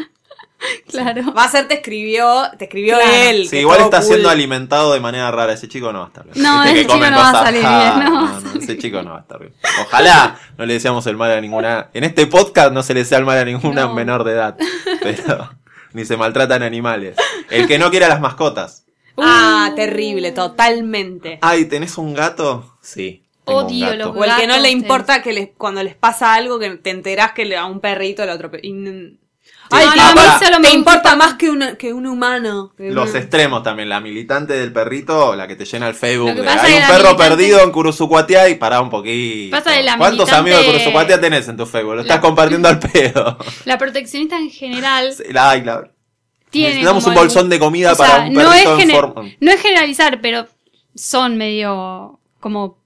Claro. 0.89 1.33
Va 1.33 1.45
a 1.45 1.49
ser, 1.49 1.69
te 1.69 1.75
escribió, 1.75 2.43
te 2.57 2.65
escribió 2.65 2.95
Claro. 2.97 3.11
él. 3.13 3.47
Sí, 3.47 3.59
igual 3.59 3.79
está 3.79 3.99
cool. 3.99 4.07
siendo 4.07 4.29
alimentado 4.29 4.91
de 4.93 4.99
manera 4.99 5.31
rara. 5.31 5.53
Ese 5.53 5.69
chico 5.69 5.93
no 5.93 5.99
va 5.99 6.05
a 6.05 6.07
estar 6.09 6.25
bien. 6.25 6.43
No, 6.43 6.63
ese 6.65 6.81
chico 6.81 6.97
no 6.97 7.17
va 7.17 7.29
a 7.29 7.43
salir 7.45 7.61
bien, 7.61 7.99
no 7.99 8.09
No, 8.09 8.39
no, 8.41 8.59
ese 8.59 8.77
chico 8.77 9.01
no 9.01 9.11
va 9.11 9.17
a 9.17 9.21
estar 9.21 9.39
bien. 9.39 9.53
Ojalá 9.83 10.37
no 10.57 10.65
le 10.65 10.73
deseamos 10.73 11.07
el 11.07 11.15
mal 11.15 11.31
a 11.31 11.39
ninguna. 11.39 11.89
En 11.93 12.03
este 12.03 12.27
podcast 12.27 12.73
no 12.73 12.83
se 12.83 12.93
le 12.93 13.01
desea 13.01 13.19
el 13.19 13.25
mal 13.25 13.37
a 13.37 13.45
ninguna 13.45 13.83
No. 13.83 13.93
menor 13.93 14.25
de 14.25 14.33
edad. 14.33 14.57
Pero 15.01 15.49
ni 15.93 16.03
se 16.03 16.17
maltratan 16.17 16.61
animales. 16.61 17.15
El 17.49 17.65
que 17.65 17.79
no 17.79 17.89
quiera 17.89 18.09
las 18.09 18.19
mascotas. 18.19 18.83
Ah, 19.17 19.71
terrible, 19.77 20.33
totalmente. 20.33 21.39
Ay, 21.41 21.65
¿tenés 21.65 21.97
un 21.97 22.13
gato? 22.13 22.77
Sí. 22.81 23.23
Tengo 23.49 23.59
un 23.61 23.65
Odio 23.65 23.85
gato. 23.87 23.97
los 23.97 24.15
O 24.17 24.23
el 24.23 24.35
que 24.37 24.47
no 24.47 24.57
le 24.59 24.69
importa 24.69 25.21
que 25.21 25.33
les, 25.33 25.49
cuando 25.57 25.83
les 25.83 25.95
pasa 25.95 26.33
algo, 26.35 26.57
que 26.59 26.69
te 26.77 26.89
enterás 26.91 27.33
que 27.33 27.45
le- 27.45 27.57
a 27.57 27.65
un 27.65 27.79
perrito 27.81 28.25
le 28.25 28.31
atropelló. 28.31 28.73
Ay, 29.71 29.85
no, 29.95 30.39
solo 30.43 30.59
me 30.59 30.71
importa 30.71 31.15
más 31.15 31.35
que, 31.35 31.47
una, 31.51 31.75
que 31.77 31.93
un 31.93 32.07
humano. 32.07 32.73
Que 32.75 32.89
Los 32.89 33.11
una- 33.11 33.19
extremos 33.19 33.61
también, 33.61 33.87
la 33.87 33.99
militante 33.99 34.53
del 34.53 34.73
perrito, 34.73 35.35
la 35.35 35.47
que 35.47 35.55
te 35.55 35.65
llena 35.65 35.87
el 35.87 35.93
Facebook. 35.93 36.29
Lo 36.35 36.41
de, 36.41 36.49
Hay 36.49 36.73
un 36.73 36.79
la 36.79 36.87
perro 36.87 37.09
militante- 37.09 37.17
perdido 37.29 37.61
en 37.61 37.71
Curuzucuatiá 37.71 38.49
y 38.49 38.55
pará 38.55 38.81
un 38.81 38.89
poquito. 38.89 39.55
Pasa 39.55 39.75
que 39.75 39.83
la 39.83 39.95
¿Cuántos 39.97 40.27
militante- 40.27 40.39
amigos 40.39 40.61
de 40.61 40.65
Curuzucuatiá 40.71 41.21
tenés 41.21 41.47
en 41.49 41.57
tu 41.57 41.67
Facebook? 41.67 41.93
Lo 41.95 42.01
estás 42.01 42.17
La- 42.17 42.21
compartiendo 42.21 42.67
al 42.67 42.79
pedo. 42.79 43.37
La 43.65 43.77
proteccionista 43.77 44.37
en 44.39 44.49
general 44.49 45.13
Sí, 45.13 45.23
Ay, 45.37 45.63
la- 45.63 45.91
tiene. 46.49 46.69
Necesitamos 46.69 47.05
un 47.05 47.13
bolsón 47.13 47.47
de 47.49 47.59
comida 47.59 47.91
o 47.91 47.95
sea, 47.95 48.07
para 48.07 48.23
un 48.23 48.33
no 48.33 48.41
es, 48.41 48.47
perrito 48.63 48.71
en 48.73 48.79
gener- 48.89 48.99
forma. 48.99 49.29
no 49.39 49.51
es 49.51 49.61
generalizar, 49.61 50.19
pero 50.19 50.47
son 50.95 51.37
medio 51.37 52.19
como 52.39 52.78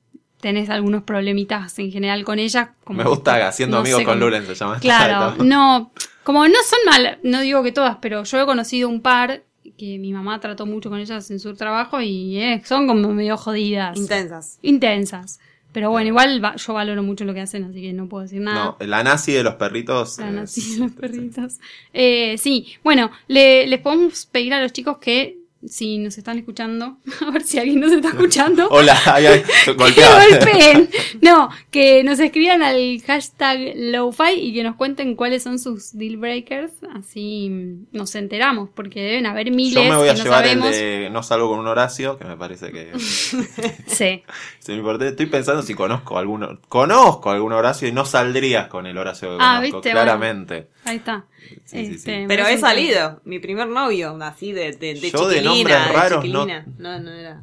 tenés 0.44 0.70
algunos 0.70 1.02
problemitas 1.04 1.80
en 1.80 1.92
general 1.92 2.24
con 2.24 2.38
ellas. 2.38 2.68
Como, 2.84 2.98
Me 3.02 3.10
gusta 3.10 3.48
haciendo 3.48 3.78
no 3.78 3.82
amigos 3.82 4.02
sé 4.02 4.06
con 4.06 4.16
cómo- 4.20 4.26
Luren, 4.26 4.46
se 4.46 4.54
llama. 4.54 4.78
Claro, 4.82 5.44
no, 5.44 5.92
como 6.24 6.46
no 6.48 6.60
son 6.70 6.80
malas, 6.86 7.18
no 7.24 7.42
digo 7.42 7.64
que 7.64 7.72
todas, 7.72 7.98
pero 8.02 8.24
yo 8.24 8.42
he 8.42 8.46
conocido 8.46 8.90
un 8.90 9.02
par 9.02 9.42
que 9.78 9.98
mi 9.98 10.14
mamá 10.14 10.40
trató 10.40 10.66
mucho 10.66 10.90
con 10.90 11.00
ellas 11.00 11.32
en 11.32 11.40
su 11.40 11.56
trabajo 11.56 12.00
y 12.02 12.38
eh, 12.38 12.62
son 12.66 12.86
como 12.88 13.08
medio 13.14 13.38
jodidas. 13.38 13.98
Intensas. 13.98 14.60
intensas. 14.62 15.40
Pero 15.72 15.90
bueno, 15.90 16.10
igual 16.10 16.44
va- 16.44 16.56
yo 16.56 16.74
valoro 16.74 17.02
mucho 17.02 17.26
lo 17.26 17.34
que 17.34 17.42
hacen, 17.42 17.64
así 17.64 17.82
que 17.82 17.94
no 17.94 18.08
puedo 18.08 18.22
decir 18.24 18.42
nada. 18.42 18.76
No, 18.80 18.86
la 18.86 19.04
nazi 19.04 19.32
de 19.32 19.42
los 19.42 19.56
perritos. 19.56 20.20
Están 20.20 20.38
eh, 20.38 20.42
así 20.42 20.78
los 20.78 20.92
perritos. 20.92 21.58
Eh, 21.94 22.36
sí, 22.38 22.68
bueno, 22.84 23.10
le- 23.28 23.66
les 23.66 23.80
podemos 23.80 24.28
pedir 24.28 24.54
a 24.54 24.62
los 24.62 24.72
chicos 24.72 24.98
que 25.00 25.40
si 25.68 25.98
nos 25.98 26.18
están 26.18 26.38
escuchando, 26.38 26.98
a 27.28 27.32
ver 27.32 27.44
si 27.44 27.60
alguien 27.60 27.80
nos 27.80 27.92
está 27.92 28.10
escuchando, 28.10 28.68
Hola, 28.72 28.98
ay, 29.06 29.26
ay, 29.28 29.44
que 29.66 29.74
golpeen. 29.74 30.90
No, 31.22 31.50
que 31.72 32.04
nos 32.04 32.20
escriban 32.20 32.64
al 32.64 33.02
hashtag 33.06 33.74
LowFi 33.76 34.34
y 34.40 34.54
que 34.54 34.64
nos 34.64 34.76
cuenten 34.76 35.16
cuáles 35.16 35.44
son 35.44 35.60
sus 35.60 35.98
deal 35.98 36.18
breakers, 36.18 36.74
así 36.94 37.50
nos 37.92 38.16
enteramos, 38.16 38.70
porque 38.74 39.02
deben 39.02 39.26
haber 39.26 39.52
miles 39.52 39.74
Yo 39.74 39.90
me 39.90 39.96
voy 39.96 40.10
a 40.10 40.14
que 40.14 40.20
no 40.20 40.24
llevar 40.24 40.44
sabemos. 40.44 40.68
el 40.68 40.74
de 40.74 41.10
No 41.12 41.24
salgo 41.24 41.50
con 41.50 41.60
un 41.60 41.68
Horacio, 41.68 42.18
que 42.18 42.26
me 42.26 42.38
parece 42.38 42.72
que. 42.72 42.92
Sí. 43.88 44.24
Estoy 44.60 45.26
pensando 45.28 45.62
si 45.62 45.74
conozco 45.74 46.18
alguno. 46.18 46.60
Conozco 46.68 47.32
algún 47.32 47.54
Horacio 47.54 47.88
y 47.88 47.92
no 47.92 48.06
saldrías 48.06 48.68
con 48.68 48.86
el 48.86 48.98
Horacio 48.98 49.30
que 49.30 49.38
Ah, 49.40 49.56
conozco, 49.58 49.78
¿viste? 49.78 49.92
claramente. 49.92 50.68
Ahí 50.86 50.98
está. 50.98 51.26
Sí, 51.40 51.56
sí, 51.66 51.86
sí. 51.86 51.96
Este, 51.96 52.26
Pero 52.28 52.46
he 52.48 52.58
salido. 52.58 53.22
Mi 53.26 53.40
primer 53.40 53.68
novio, 53.68 54.18
así 54.22 54.52
de, 54.52 54.72
de, 54.74 54.96
de 54.96 55.12
Yo 55.12 55.28
de 55.28 55.38
chiquilina. 55.38 55.50
nombres 55.56 55.88
de 55.88 55.94
raros, 55.94 56.24
chiquilina. 56.24 56.66
no. 56.78 57.00
no, 57.00 57.12
era. 57.12 57.42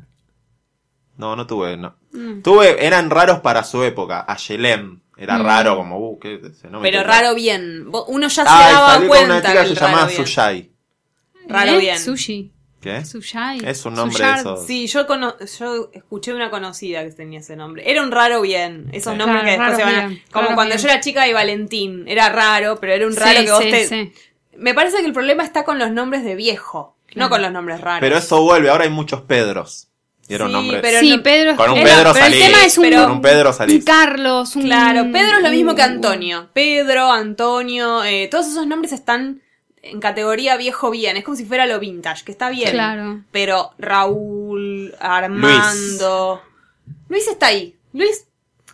No, 1.17 1.37
no 1.37 1.47
tuve, 1.47 1.77
no. 1.77 1.95
Mm. 2.13 2.41
Tuve, 2.43 2.85
eran 2.87 3.11
raros 3.11 3.41
para 3.41 3.63
su 3.65 3.83
época. 3.83 4.25
Ayelem. 4.27 5.01
Era 5.17 5.39
Mm. 5.39 5.43
raro, 5.45 5.77
como, 5.77 5.99
uh, 5.99 6.19
¿qué 6.19 6.41
nombre? 6.71 6.91
Pero 6.91 7.03
¿Qué 7.03 7.05
raro 7.09 7.35
bien. 7.35 7.89
Uno 8.09 8.29
ya 8.29 8.43
se 8.45 8.49
Ah, 8.51 8.71
daba 8.73 8.87
salí 8.95 9.01
con 9.01 9.09
cuenta. 9.09 9.35
una 9.35 9.43
chica 9.43 9.63
que 9.65 9.69
se 9.69 9.75
llamaba. 9.75 10.09
Suyai. 10.09 10.71
Raro 11.47 11.79
bien. 11.79 11.99
Sushi. 11.99 12.53
¿Qué? 12.81 13.05
Sushai. 13.05 13.61
Es 13.65 13.85
un 13.85 13.95
nombre 13.95 14.25
de 14.25 14.33
esos. 14.33 14.67
Sí, 14.67 14.87
yo, 14.87 15.07
cono- 15.07 15.37
yo 15.59 15.91
escuché 15.93 16.33
una 16.33 16.49
conocida 16.51 17.03
que 17.05 17.11
tenía 17.11 17.41
ese 17.41 17.55
nombre. 17.55 17.83
Era 17.91 18.03
un 18.03 18.11
raro 18.11 18.41
bien. 18.41 18.89
Esos 18.93 19.13
Sí. 19.13 19.19
nombres 19.19 19.45
que 19.45 19.51
después 19.51 19.77
se 19.77 19.85
van 19.85 19.95
a... 19.95 20.07
bien, 20.09 20.23
Como 20.33 20.45
raro 20.45 20.55
cuando 20.55 20.75
bien. 20.75 20.83
yo 20.87 20.91
era 20.91 21.01
chica 21.01 21.29
y 21.29 21.33
Valentín. 21.35 22.05
Era 22.09 22.31
raro, 22.31 22.79
pero 22.81 22.95
era 22.95 23.07
un 23.07 23.15
raro 23.15 23.39
Sí, 23.41 23.45
que 23.45 23.51
vos 23.53 23.63
sí, 23.63 23.71
te... 23.71 23.87
sí. 23.87 24.13
Me 24.57 24.73
parece 24.75 24.99
que 24.99 25.07
el 25.07 25.13
problema 25.13 25.43
está 25.45 25.65
con 25.65 25.79
los 25.79 25.91
nombres 25.91 26.25
de 26.25 26.35
viejo. 26.37 26.97
Claro. 27.07 27.27
No 27.27 27.31
con 27.31 27.43
los 27.43 27.53
nombres 27.53 27.81
raros. 27.81 28.01
Pero 28.01 28.17
eso 28.17 28.41
vuelve, 28.43 28.71
ahora 28.71 28.85
hay 28.85 28.91
muchos 28.91 29.23
Pedros. 29.23 29.89
Y 30.29 30.35
era 30.35 30.45
un 30.45 30.51
Sí, 30.51 30.57
nombre. 30.57 30.79
pero 30.81 31.01
sí, 31.01 31.17
no- 31.17 31.23
Pedro 31.25 31.51
es 31.51 31.57
Con 31.57 31.71
un 31.71 31.75
que- 31.77 31.83
Pedro 31.83 32.13
pero 32.13 32.27
el 32.27 32.33
tema 32.33 32.65
es 32.65 32.79
un, 32.79 32.85
Pero- 32.85 33.03
Con 33.03 33.11
un 33.11 33.21
Pedro 33.21 33.53
salís. 33.53 33.85
Carlos, 33.85 34.55
un... 34.57 34.63
Claro, 34.63 35.03
Pedro 35.13 35.37
es 35.39 35.43
lo 35.43 35.51
mismo 35.51 35.75
que 35.75 35.83
Antonio. 35.83 36.49
Pedro, 36.55 37.11
Antonio, 37.13 38.05
eh, 38.05 38.29
todos 38.31 38.47
esos 38.47 38.67
nombres 38.67 38.93
están 38.93 39.43
en 39.83 40.01
categoría 40.01 40.57
viejo 40.57 40.91
bien. 40.91 41.17
Es 41.17 41.25
como 41.25 41.37
si 41.37 41.45
fuera 41.45 41.67
lo 41.67 41.79
vintage, 41.81 42.25
que 42.25 42.33
está 42.33 42.51
bien. 42.51 42.71
Claro. 42.71 43.21
Pero 43.31 43.71
Raúl, 43.79 44.95
Armando. 45.01 46.43
Luis, 47.09 47.27
está 47.29 47.47
ahí. 47.47 47.77
Luis. 47.93 48.27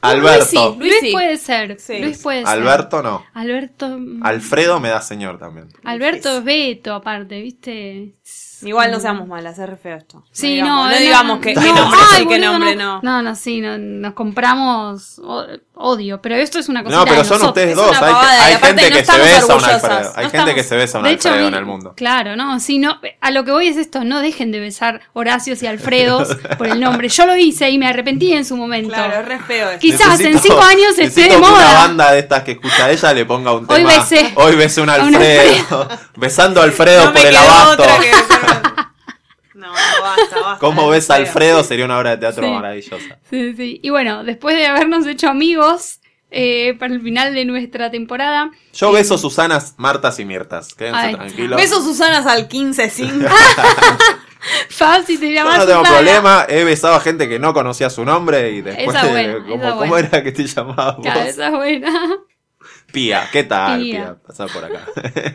Alberto. 0.02 0.36
Luis 0.38 0.48
sí, 0.48 0.56
Luis 0.56 0.78
Luis 0.78 1.00
sí. 1.00 1.12
puede 1.12 1.36
ser. 1.38 1.80
Sí. 1.80 1.98
Luis 2.00 2.22
puede 2.22 2.40
ser. 2.40 2.48
Alberto 2.48 3.02
no. 3.02 3.24
Alberto. 3.32 3.88
mm, 3.88 4.24
Alfredo 4.24 4.78
me 4.78 4.90
da 4.90 5.00
señor 5.00 5.38
también. 5.38 5.68
Alberto 5.84 6.38
es 6.38 6.44
Beto, 6.44 6.94
aparte, 6.94 7.40
¿viste? 7.40 8.14
Igual 8.62 8.90
no 8.90 9.00
seamos 9.00 9.26
malas, 9.26 9.58
es 9.58 9.68
re 9.68 9.76
feo 9.76 9.96
esto. 9.96 10.24
Sí, 10.32 10.54
digamos, 10.54 10.70
no, 10.70 10.84
no, 10.84 10.90
no, 10.90 10.98
digamos 10.98 11.40
que 11.40 11.54
no, 11.54 11.60
qué 11.60 11.68
no, 11.72 11.74
nombre 11.74 11.98
ay, 12.00 12.08
sí, 12.22 12.28
qué 12.28 12.34
boludo, 12.34 12.52
nombre 12.52 12.76
no. 12.76 12.94
no. 12.96 13.02
No, 13.02 13.22
no, 13.22 13.34
sí, 13.34 13.60
no, 13.60 13.78
nos 13.78 14.14
compramos 14.14 15.20
odio, 15.78 16.20
pero 16.22 16.34
esto 16.36 16.58
es 16.58 16.68
una 16.68 16.82
cosa 16.82 16.96
No, 16.96 17.04
pero 17.04 17.16
son 17.22 17.38
nosotros. 17.40 17.48
ustedes 17.48 17.70
es 17.70 17.76
dos. 17.76 17.96
Hay, 18.00 18.14
hay 18.54 18.56
gente 18.58 18.90
no 18.90 18.96
que 18.96 19.04
se 19.04 19.18
besa 19.18 19.52
a 19.52 19.56
un 19.56 19.64
Alfredo. 19.64 20.00
no 20.00 20.08
Hay 20.08 20.12
gente 20.14 20.24
estamos- 20.38 20.54
que 20.54 20.62
se 20.64 20.76
besa 20.76 20.96
a 20.96 21.00
un 21.00 21.04
De 21.06 21.10
hecho, 21.12 21.28
Alfredo 21.28 21.46
vi- 21.48 21.52
en 21.54 21.58
el 21.58 21.66
mundo. 21.66 21.92
Claro, 21.96 22.34
no, 22.36 22.58
sí, 22.60 22.78
no, 22.78 22.98
a 23.20 23.30
lo 23.30 23.44
que 23.44 23.50
voy 23.52 23.68
es 23.68 23.76
esto, 23.76 24.02
no 24.04 24.20
dejen 24.20 24.52
de 24.52 24.60
besar 24.60 25.00
Horacios 25.12 25.62
y 25.62 25.66
Alfredos 25.66 26.28
por 26.58 26.66
el 26.66 26.80
nombre. 26.80 27.08
Yo 27.08 27.26
lo 27.26 27.36
hice 27.36 27.68
y 27.70 27.78
me 27.78 27.86
arrepentí 27.86 28.32
en 28.32 28.44
su 28.44 28.56
momento. 28.56 28.94
Claro, 28.94 29.20
es 29.20 29.26
re 29.26 29.38
feo 29.38 29.68
esto. 29.68 29.80
Quizás 29.80 30.18
en 30.20 30.32
Necesito- 30.32 30.42
cinco 30.54 30.62
años 30.62 30.98
esté 30.98 31.22
de 31.22 31.28
que 31.28 31.38
moda. 31.38 31.52
una 31.52 31.72
banda 31.74 32.12
de 32.12 32.18
estas 32.20 32.42
que 32.42 32.52
escucha 32.52 32.90
ella 32.90 33.12
le 33.12 33.24
ponga 33.26 33.52
un 33.52 33.66
Hoy 33.68 33.76
tema. 33.84 33.90
besé. 33.98 34.32
Hoy 34.36 34.56
besé 34.56 34.80
un 34.80 34.86
un 34.88 34.94
Alfredo. 35.14 35.88
Besando 36.16 36.60
a 36.60 36.64
Alfredo 36.64 37.04
No 37.06 37.12
me 37.12 37.18
por 37.20 37.28
el 37.28 37.36
abasto. 37.36 37.84
No, 39.56 39.68
no, 39.68 39.72
basta, 39.72 40.40
basta. 40.40 40.58
¿Cómo 40.60 40.88
ves 40.88 41.04
es 41.04 41.10
a. 41.10 41.14
Alfredo? 41.16 41.64
Sería 41.64 41.84
una 41.86 41.98
obra 41.98 42.10
de 42.10 42.16
teatro 42.18 42.44
Sí. 42.46 42.50
maravillosa. 42.52 43.18
Sí, 43.30 43.54
sí. 43.56 43.80
Y 43.82 43.90
bueno, 43.90 44.22
después 44.24 44.54
de 44.56 44.66
habernos 44.66 45.06
hecho 45.06 45.28
amigos 45.28 46.00
eh, 46.30 46.74
para 46.78 46.92
el 46.92 47.00
final 47.00 47.34
de 47.34 47.44
nuestra 47.44 47.90
temporada, 47.90 48.50
Yo 48.74 48.92
beso 48.92 49.16
Susanas, 49.16 49.74
Martas 49.78 50.18
y 50.20 50.24
Mirtas. 50.24 50.74
Quédense 50.74 51.00
Ay, 51.00 51.14
tranquilos. 51.14 51.56
Besos 51.60 51.84
Susanas 51.84 52.26
al 52.26 52.48
15-5. 52.48 53.28
Fab, 54.70 55.04
si 55.06 55.18
te 55.18 55.28
Yo 55.28 55.32
llamas 55.34 55.58
no 55.58 55.66
tengo 55.66 55.78
Susana. 55.80 55.96
problema, 55.96 56.46
he 56.48 56.62
besado 56.64 56.94
a 56.94 57.00
gente 57.00 57.28
que 57.28 57.38
no 57.38 57.52
conocía 57.54 57.90
su 57.90 58.04
nombre 58.04 58.50
y 58.52 58.60
después, 58.62 58.88
Esa 58.88 59.06
es 59.06 59.10
buena, 59.10 59.34
¿cómo, 59.42 59.54
esa 59.56 59.68
es 59.68 59.74
cómo 59.74 59.86
buena. 59.86 60.08
era 60.08 60.22
que 60.22 60.32
te 60.32 60.46
llamabas 60.46 60.96
vos? 60.96 61.02
Claro, 61.04 61.20
esa 61.20 61.46
es 61.48 61.52
buena. 61.52 62.16
Pía, 62.92 63.28
¿qué 63.32 63.42
tal, 63.44 63.80
Pía. 63.80 63.92
Pía? 64.04 64.16
Pasá 64.26 64.46
por 64.46 64.64
acá. 64.64 64.86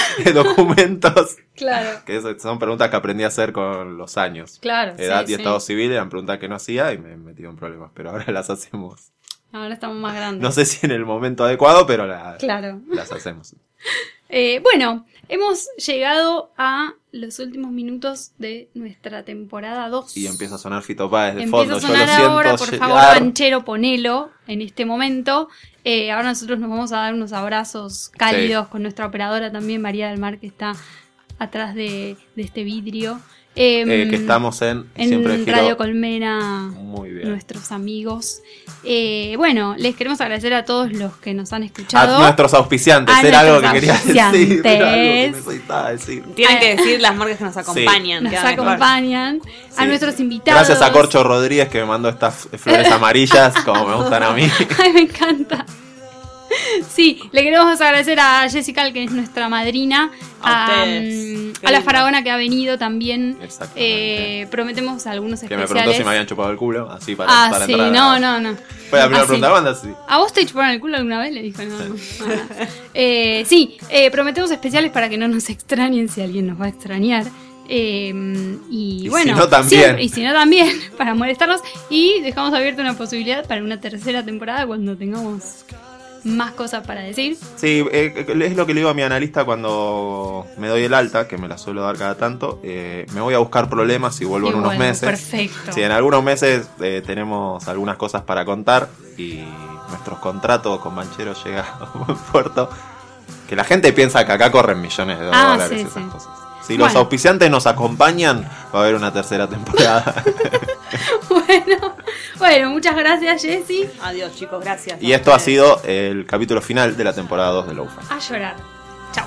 Documentos, 0.34 1.36
Claro, 1.54 2.00
que 2.04 2.20
son 2.38 2.58
preguntas 2.58 2.88
que 2.90 2.96
aprendí 2.96 3.24
a 3.24 3.28
hacer 3.28 3.52
con 3.52 3.96
los 3.98 4.16
años. 4.18 4.58
claro. 4.60 4.94
Edad 4.98 5.20
sí, 5.26 5.32
y 5.32 5.34
sí. 5.36 5.40
estado 5.40 5.60
civil 5.60 5.92
eran 5.92 6.08
preguntas 6.08 6.38
que 6.38 6.48
no 6.48 6.54
hacía 6.56 6.92
y 6.92 6.98
me 6.98 7.12
he 7.12 7.16
metido 7.16 7.50
en 7.50 7.56
problemas, 7.56 7.90
pero 7.94 8.10
ahora 8.10 8.24
las 8.32 8.50
hacemos. 8.50 9.12
Ahora 9.52 9.74
estamos 9.74 9.96
más 9.98 10.14
grandes. 10.14 10.40
No 10.42 10.50
sé 10.50 10.64
si 10.64 10.84
en 10.86 10.92
el 10.92 11.04
momento 11.04 11.44
adecuado, 11.44 11.86
pero 11.86 12.06
la- 12.06 12.36
Claro. 12.38 12.80
las 12.88 13.12
hacemos. 13.12 13.54
Eh, 14.34 14.60
bueno, 14.62 15.04
hemos 15.28 15.68
llegado 15.76 16.52
a 16.56 16.94
los 17.12 17.38
últimos 17.38 17.70
minutos 17.70 18.32
de 18.38 18.70
nuestra 18.72 19.24
temporada 19.24 19.90
2. 19.90 20.16
Y 20.16 20.26
empieza 20.26 20.54
a 20.54 20.58
sonar 20.58 20.82
Fito 20.82 21.10
Páez 21.10 21.34
de 21.34 21.42
Empieza 21.42 21.74
fondo, 21.74 21.76
a 21.76 21.80
yo 21.80 21.88
lo 21.88 21.94
sonar 21.94 22.20
ahora, 22.22 22.56
por 22.56 22.70
llegar. 22.70 22.88
favor, 22.88 23.20
Banchero, 23.20 23.62
ponelo 23.62 24.30
en 24.46 24.62
este 24.62 24.86
momento. 24.86 25.50
Eh, 25.84 26.10
ahora 26.10 26.28
nosotros 26.30 26.58
nos 26.58 26.70
vamos 26.70 26.92
a 26.92 26.96
dar 26.96 27.12
unos 27.12 27.34
abrazos 27.34 28.10
cálidos 28.16 28.68
con 28.68 28.80
nuestra 28.82 29.04
operadora 29.04 29.52
también, 29.52 29.82
María 29.82 30.08
del 30.08 30.18
Mar, 30.18 30.38
que 30.40 30.46
está 30.46 30.72
atrás 31.38 31.74
de, 31.74 32.16
de 32.34 32.42
este 32.42 32.64
vidrio. 32.64 33.20
Eh, 33.54 33.84
Eh, 33.86 34.08
que 34.08 34.16
estamos 34.16 34.62
en, 34.62 34.86
en 34.94 35.08
siempre 35.08 35.36
giro- 35.38 35.52
Radio 35.52 35.76
Colmena, 35.76 36.70
Muy 36.74 37.10
bien. 37.10 37.28
nuestros 37.28 37.70
amigos. 37.70 38.40
Eh, 38.82 39.34
bueno, 39.36 39.74
les 39.76 39.94
queremos 39.94 40.20
agradecer 40.22 40.54
a 40.54 40.64
todos 40.64 40.90
los 40.92 41.14
que 41.18 41.34
nos 41.34 41.52
han 41.52 41.62
A 41.62 41.66
escuchado. 41.66 42.18
nuestros 42.18 42.54
auspiciantes, 42.54 43.14
A 43.14 43.20
era 43.28 43.40
algo 43.40 43.60
que 43.60 43.68
nuestros 43.68 44.00
quería 44.00 44.30
decir. 44.32 44.62
auspiciantes. 44.62 44.64
Era 44.72 44.88
algo 44.92 45.02
que 45.02 45.30
necesitaba 45.32 45.90
decir. 45.92 46.24
Tienen 46.34 46.56
Ah. 46.56 46.60
que 46.60 46.76
decir 46.76 47.00
las 47.02 47.14
marcas 47.14 47.36
que 47.38 47.44
nos 47.44 47.56
acompañan. 47.58 48.24
nos 48.24 48.32
queda 48.32 48.42
mejor. 48.44 48.66
acompañan, 48.68 49.40
a 49.76 49.82
Sí. 49.82 49.86
nuestros 49.86 50.18
invitados. 50.20 50.66
Gracias 50.68 50.82
a 50.88 50.92
Corcho 50.92 51.22
Rodríguez 51.22 51.68
que 51.68 51.78
me 51.80 51.84
mandó 51.84 52.08
estas 52.08 52.48
flores 52.56 52.90
amarillas, 52.90 53.54
como 53.66 53.86
me 53.86 53.94
gustan 53.96 54.22
a 54.22 54.30
mí. 54.32 54.44
Ay, 54.82 54.92
me 54.94 55.00
encanta. 55.02 55.66
Sí, 56.88 57.20
le 57.32 57.42
queremos 57.42 57.80
agradecer 57.80 58.18
a 58.20 58.48
Jessica, 58.48 58.92
que 58.92 59.04
es 59.04 59.10
nuestra 59.10 59.48
madrina, 59.48 60.10
A 60.42 60.84
mm, 60.86 61.52
a 61.66 61.70
la. 61.70 61.82
Faraona 61.82 62.22
que 62.22 62.30
ha 62.30 62.36
venido 62.36 62.78
también. 62.78 63.38
Eh, 63.76 64.46
prometemos 64.50 65.06
algunos 65.06 65.40
que 65.40 65.46
me 65.48 65.62
especiales. 65.62 65.68
preguntó 65.70 65.92
si 65.98 66.04
me 66.04 66.10
habían 66.10 66.26
chupado 66.26 66.50
el 66.50 66.56
culo, 66.56 66.90
así 66.90 67.14
para, 67.16 67.30
ah, 67.46 67.48
para 67.50 67.66
sí, 67.66 67.72
entrar 67.72 67.88
a- 67.88 67.92
no, 67.92 68.18
no, 68.18 68.40
no. 68.40 68.56
Fue 68.90 68.98
la 68.98 69.06
primera 69.06 69.22
Ah, 69.22 69.24
sí. 69.24 69.26
pregunta 69.28 69.48
banda, 69.50 69.74
sí. 69.74 69.88
¿A 70.08 70.18
vos 70.18 70.32
te 70.32 70.44
chuparon 70.46 70.70
el 70.72 70.80
culo 70.80 70.96
alguna 70.96 71.18
vez? 71.20 71.32
Le 71.32 71.42
dijo, 71.42 71.62
no. 71.62 71.78
no. 71.78 71.94
Ah. 72.26 72.66
Eh, 72.94 73.44
sí, 73.48 73.76
eh, 73.88 74.10
prometemos 74.10 74.50
especiales 74.50 74.90
para 74.90 75.08
que 75.08 75.16
no 75.16 75.28
nos 75.28 75.48
extrañen 75.48 76.08
si 76.08 76.20
alguien 76.20 76.46
nos 76.48 76.60
va 76.60 76.66
a 76.66 76.68
extrañar. 76.68 77.24
Eh, 77.68 78.12
y, 78.70 79.06
Y 79.06 79.08
bueno, 79.08 79.32
si 79.34 79.38
no, 79.40 79.48
también. 79.48 79.80
siempre- 79.82 80.04
y 80.04 80.08
si 80.08 80.22
no 80.22 80.32
también, 80.32 80.68
para 80.98 81.14
molestarnos. 81.14 81.60
Y 81.88 82.20
dejamos 82.20 82.52
abierta 82.52 82.82
una 82.82 82.94
posibilidad 82.98 83.46
para 83.46 83.62
una 83.62 83.80
tercera 83.80 84.22
temporada 84.24 84.66
cuando 84.66 84.96
tengamos 84.96 85.64
más 86.24 86.52
cosas 86.52 86.86
para 86.86 87.00
decir. 87.00 87.36
Sí, 87.56 87.84
eh, 87.92 88.26
es 88.44 88.56
lo 88.56 88.66
que 88.66 88.74
le 88.74 88.80
digo 88.80 88.90
a 88.90 88.94
mi 88.94 89.02
analista 89.02 89.44
cuando 89.44 90.46
me 90.58 90.68
doy 90.68 90.84
el 90.84 90.94
alta, 90.94 91.26
que 91.28 91.36
me 91.38 91.48
la 91.48 91.58
suelo 91.58 91.82
dar 91.82 91.96
cada 91.96 92.14
tanto. 92.16 92.60
eh, 92.62 93.06
me 93.12 93.20
voy 93.20 93.34
a 93.34 93.38
buscar 93.38 93.68
problemas 93.68 94.20
y 94.20 94.24
vuelvo 94.24 94.48
Y 94.48 94.50
en 94.50 94.56
unos 94.56 94.68
vuelvo, 94.68 94.84
meses. 94.84 95.08
perfecto. 95.08 95.72
Sí, 95.72 95.82
en 95.82 95.90
algunos 95.92 96.22
meses 96.22 96.68
eh, 96.80 97.02
tenemos 97.04 97.66
algunas 97.68 97.96
cosas 97.96 98.22
para 98.22 98.44
contar 98.44 98.88
y 99.16 99.42
nuestros 99.90 100.18
contratos 100.20 100.80
con 100.80 100.94
Banchero 100.94 101.34
llega 101.44 101.62
a 101.62 101.98
buen 101.98 102.16
puerto. 102.30 102.68
Que 103.48 103.56
la 103.56 103.64
gente 103.64 103.92
piensa 103.92 104.24
que 104.24 104.32
acá 104.32 104.50
corren 104.50 104.80
millones 104.80 105.18
de 105.18 105.28
Ah, 105.32 105.52
dólares 105.52 105.68
sí, 105.68 105.84
y 105.84 105.88
esas 105.88 106.02
sí. 106.02 106.08
cosas. 106.10 106.30
Si 106.72 106.78
los 106.78 106.94
auspiciantes 106.94 107.50
nos 107.50 107.66
acompañan, 107.66 108.48
va 108.74 108.78
a 108.78 108.82
haber 108.82 108.94
una 108.94 109.12
tercera 109.12 109.46
temporada. 109.46 110.24
bueno, 111.28 111.96
bueno, 112.38 112.70
muchas 112.70 112.96
gracias, 112.96 113.42
Jessy. 113.42 113.88
Adiós, 114.02 114.34
chicos, 114.34 114.62
gracias. 114.64 115.00
y 115.02 115.12
esto 115.12 115.34
ha 115.34 115.38
sido 115.38 115.80
el 115.84 116.26
capítulo 116.26 116.62
final 116.62 116.96
de 116.96 117.04
la 117.04 117.12
temporada 117.12 117.50
2 117.50 117.68
de 117.68 117.74
Lo-Fi. 117.74 118.06
A 118.08 118.18
llorar. 118.18 118.56
Chao. 119.12 119.26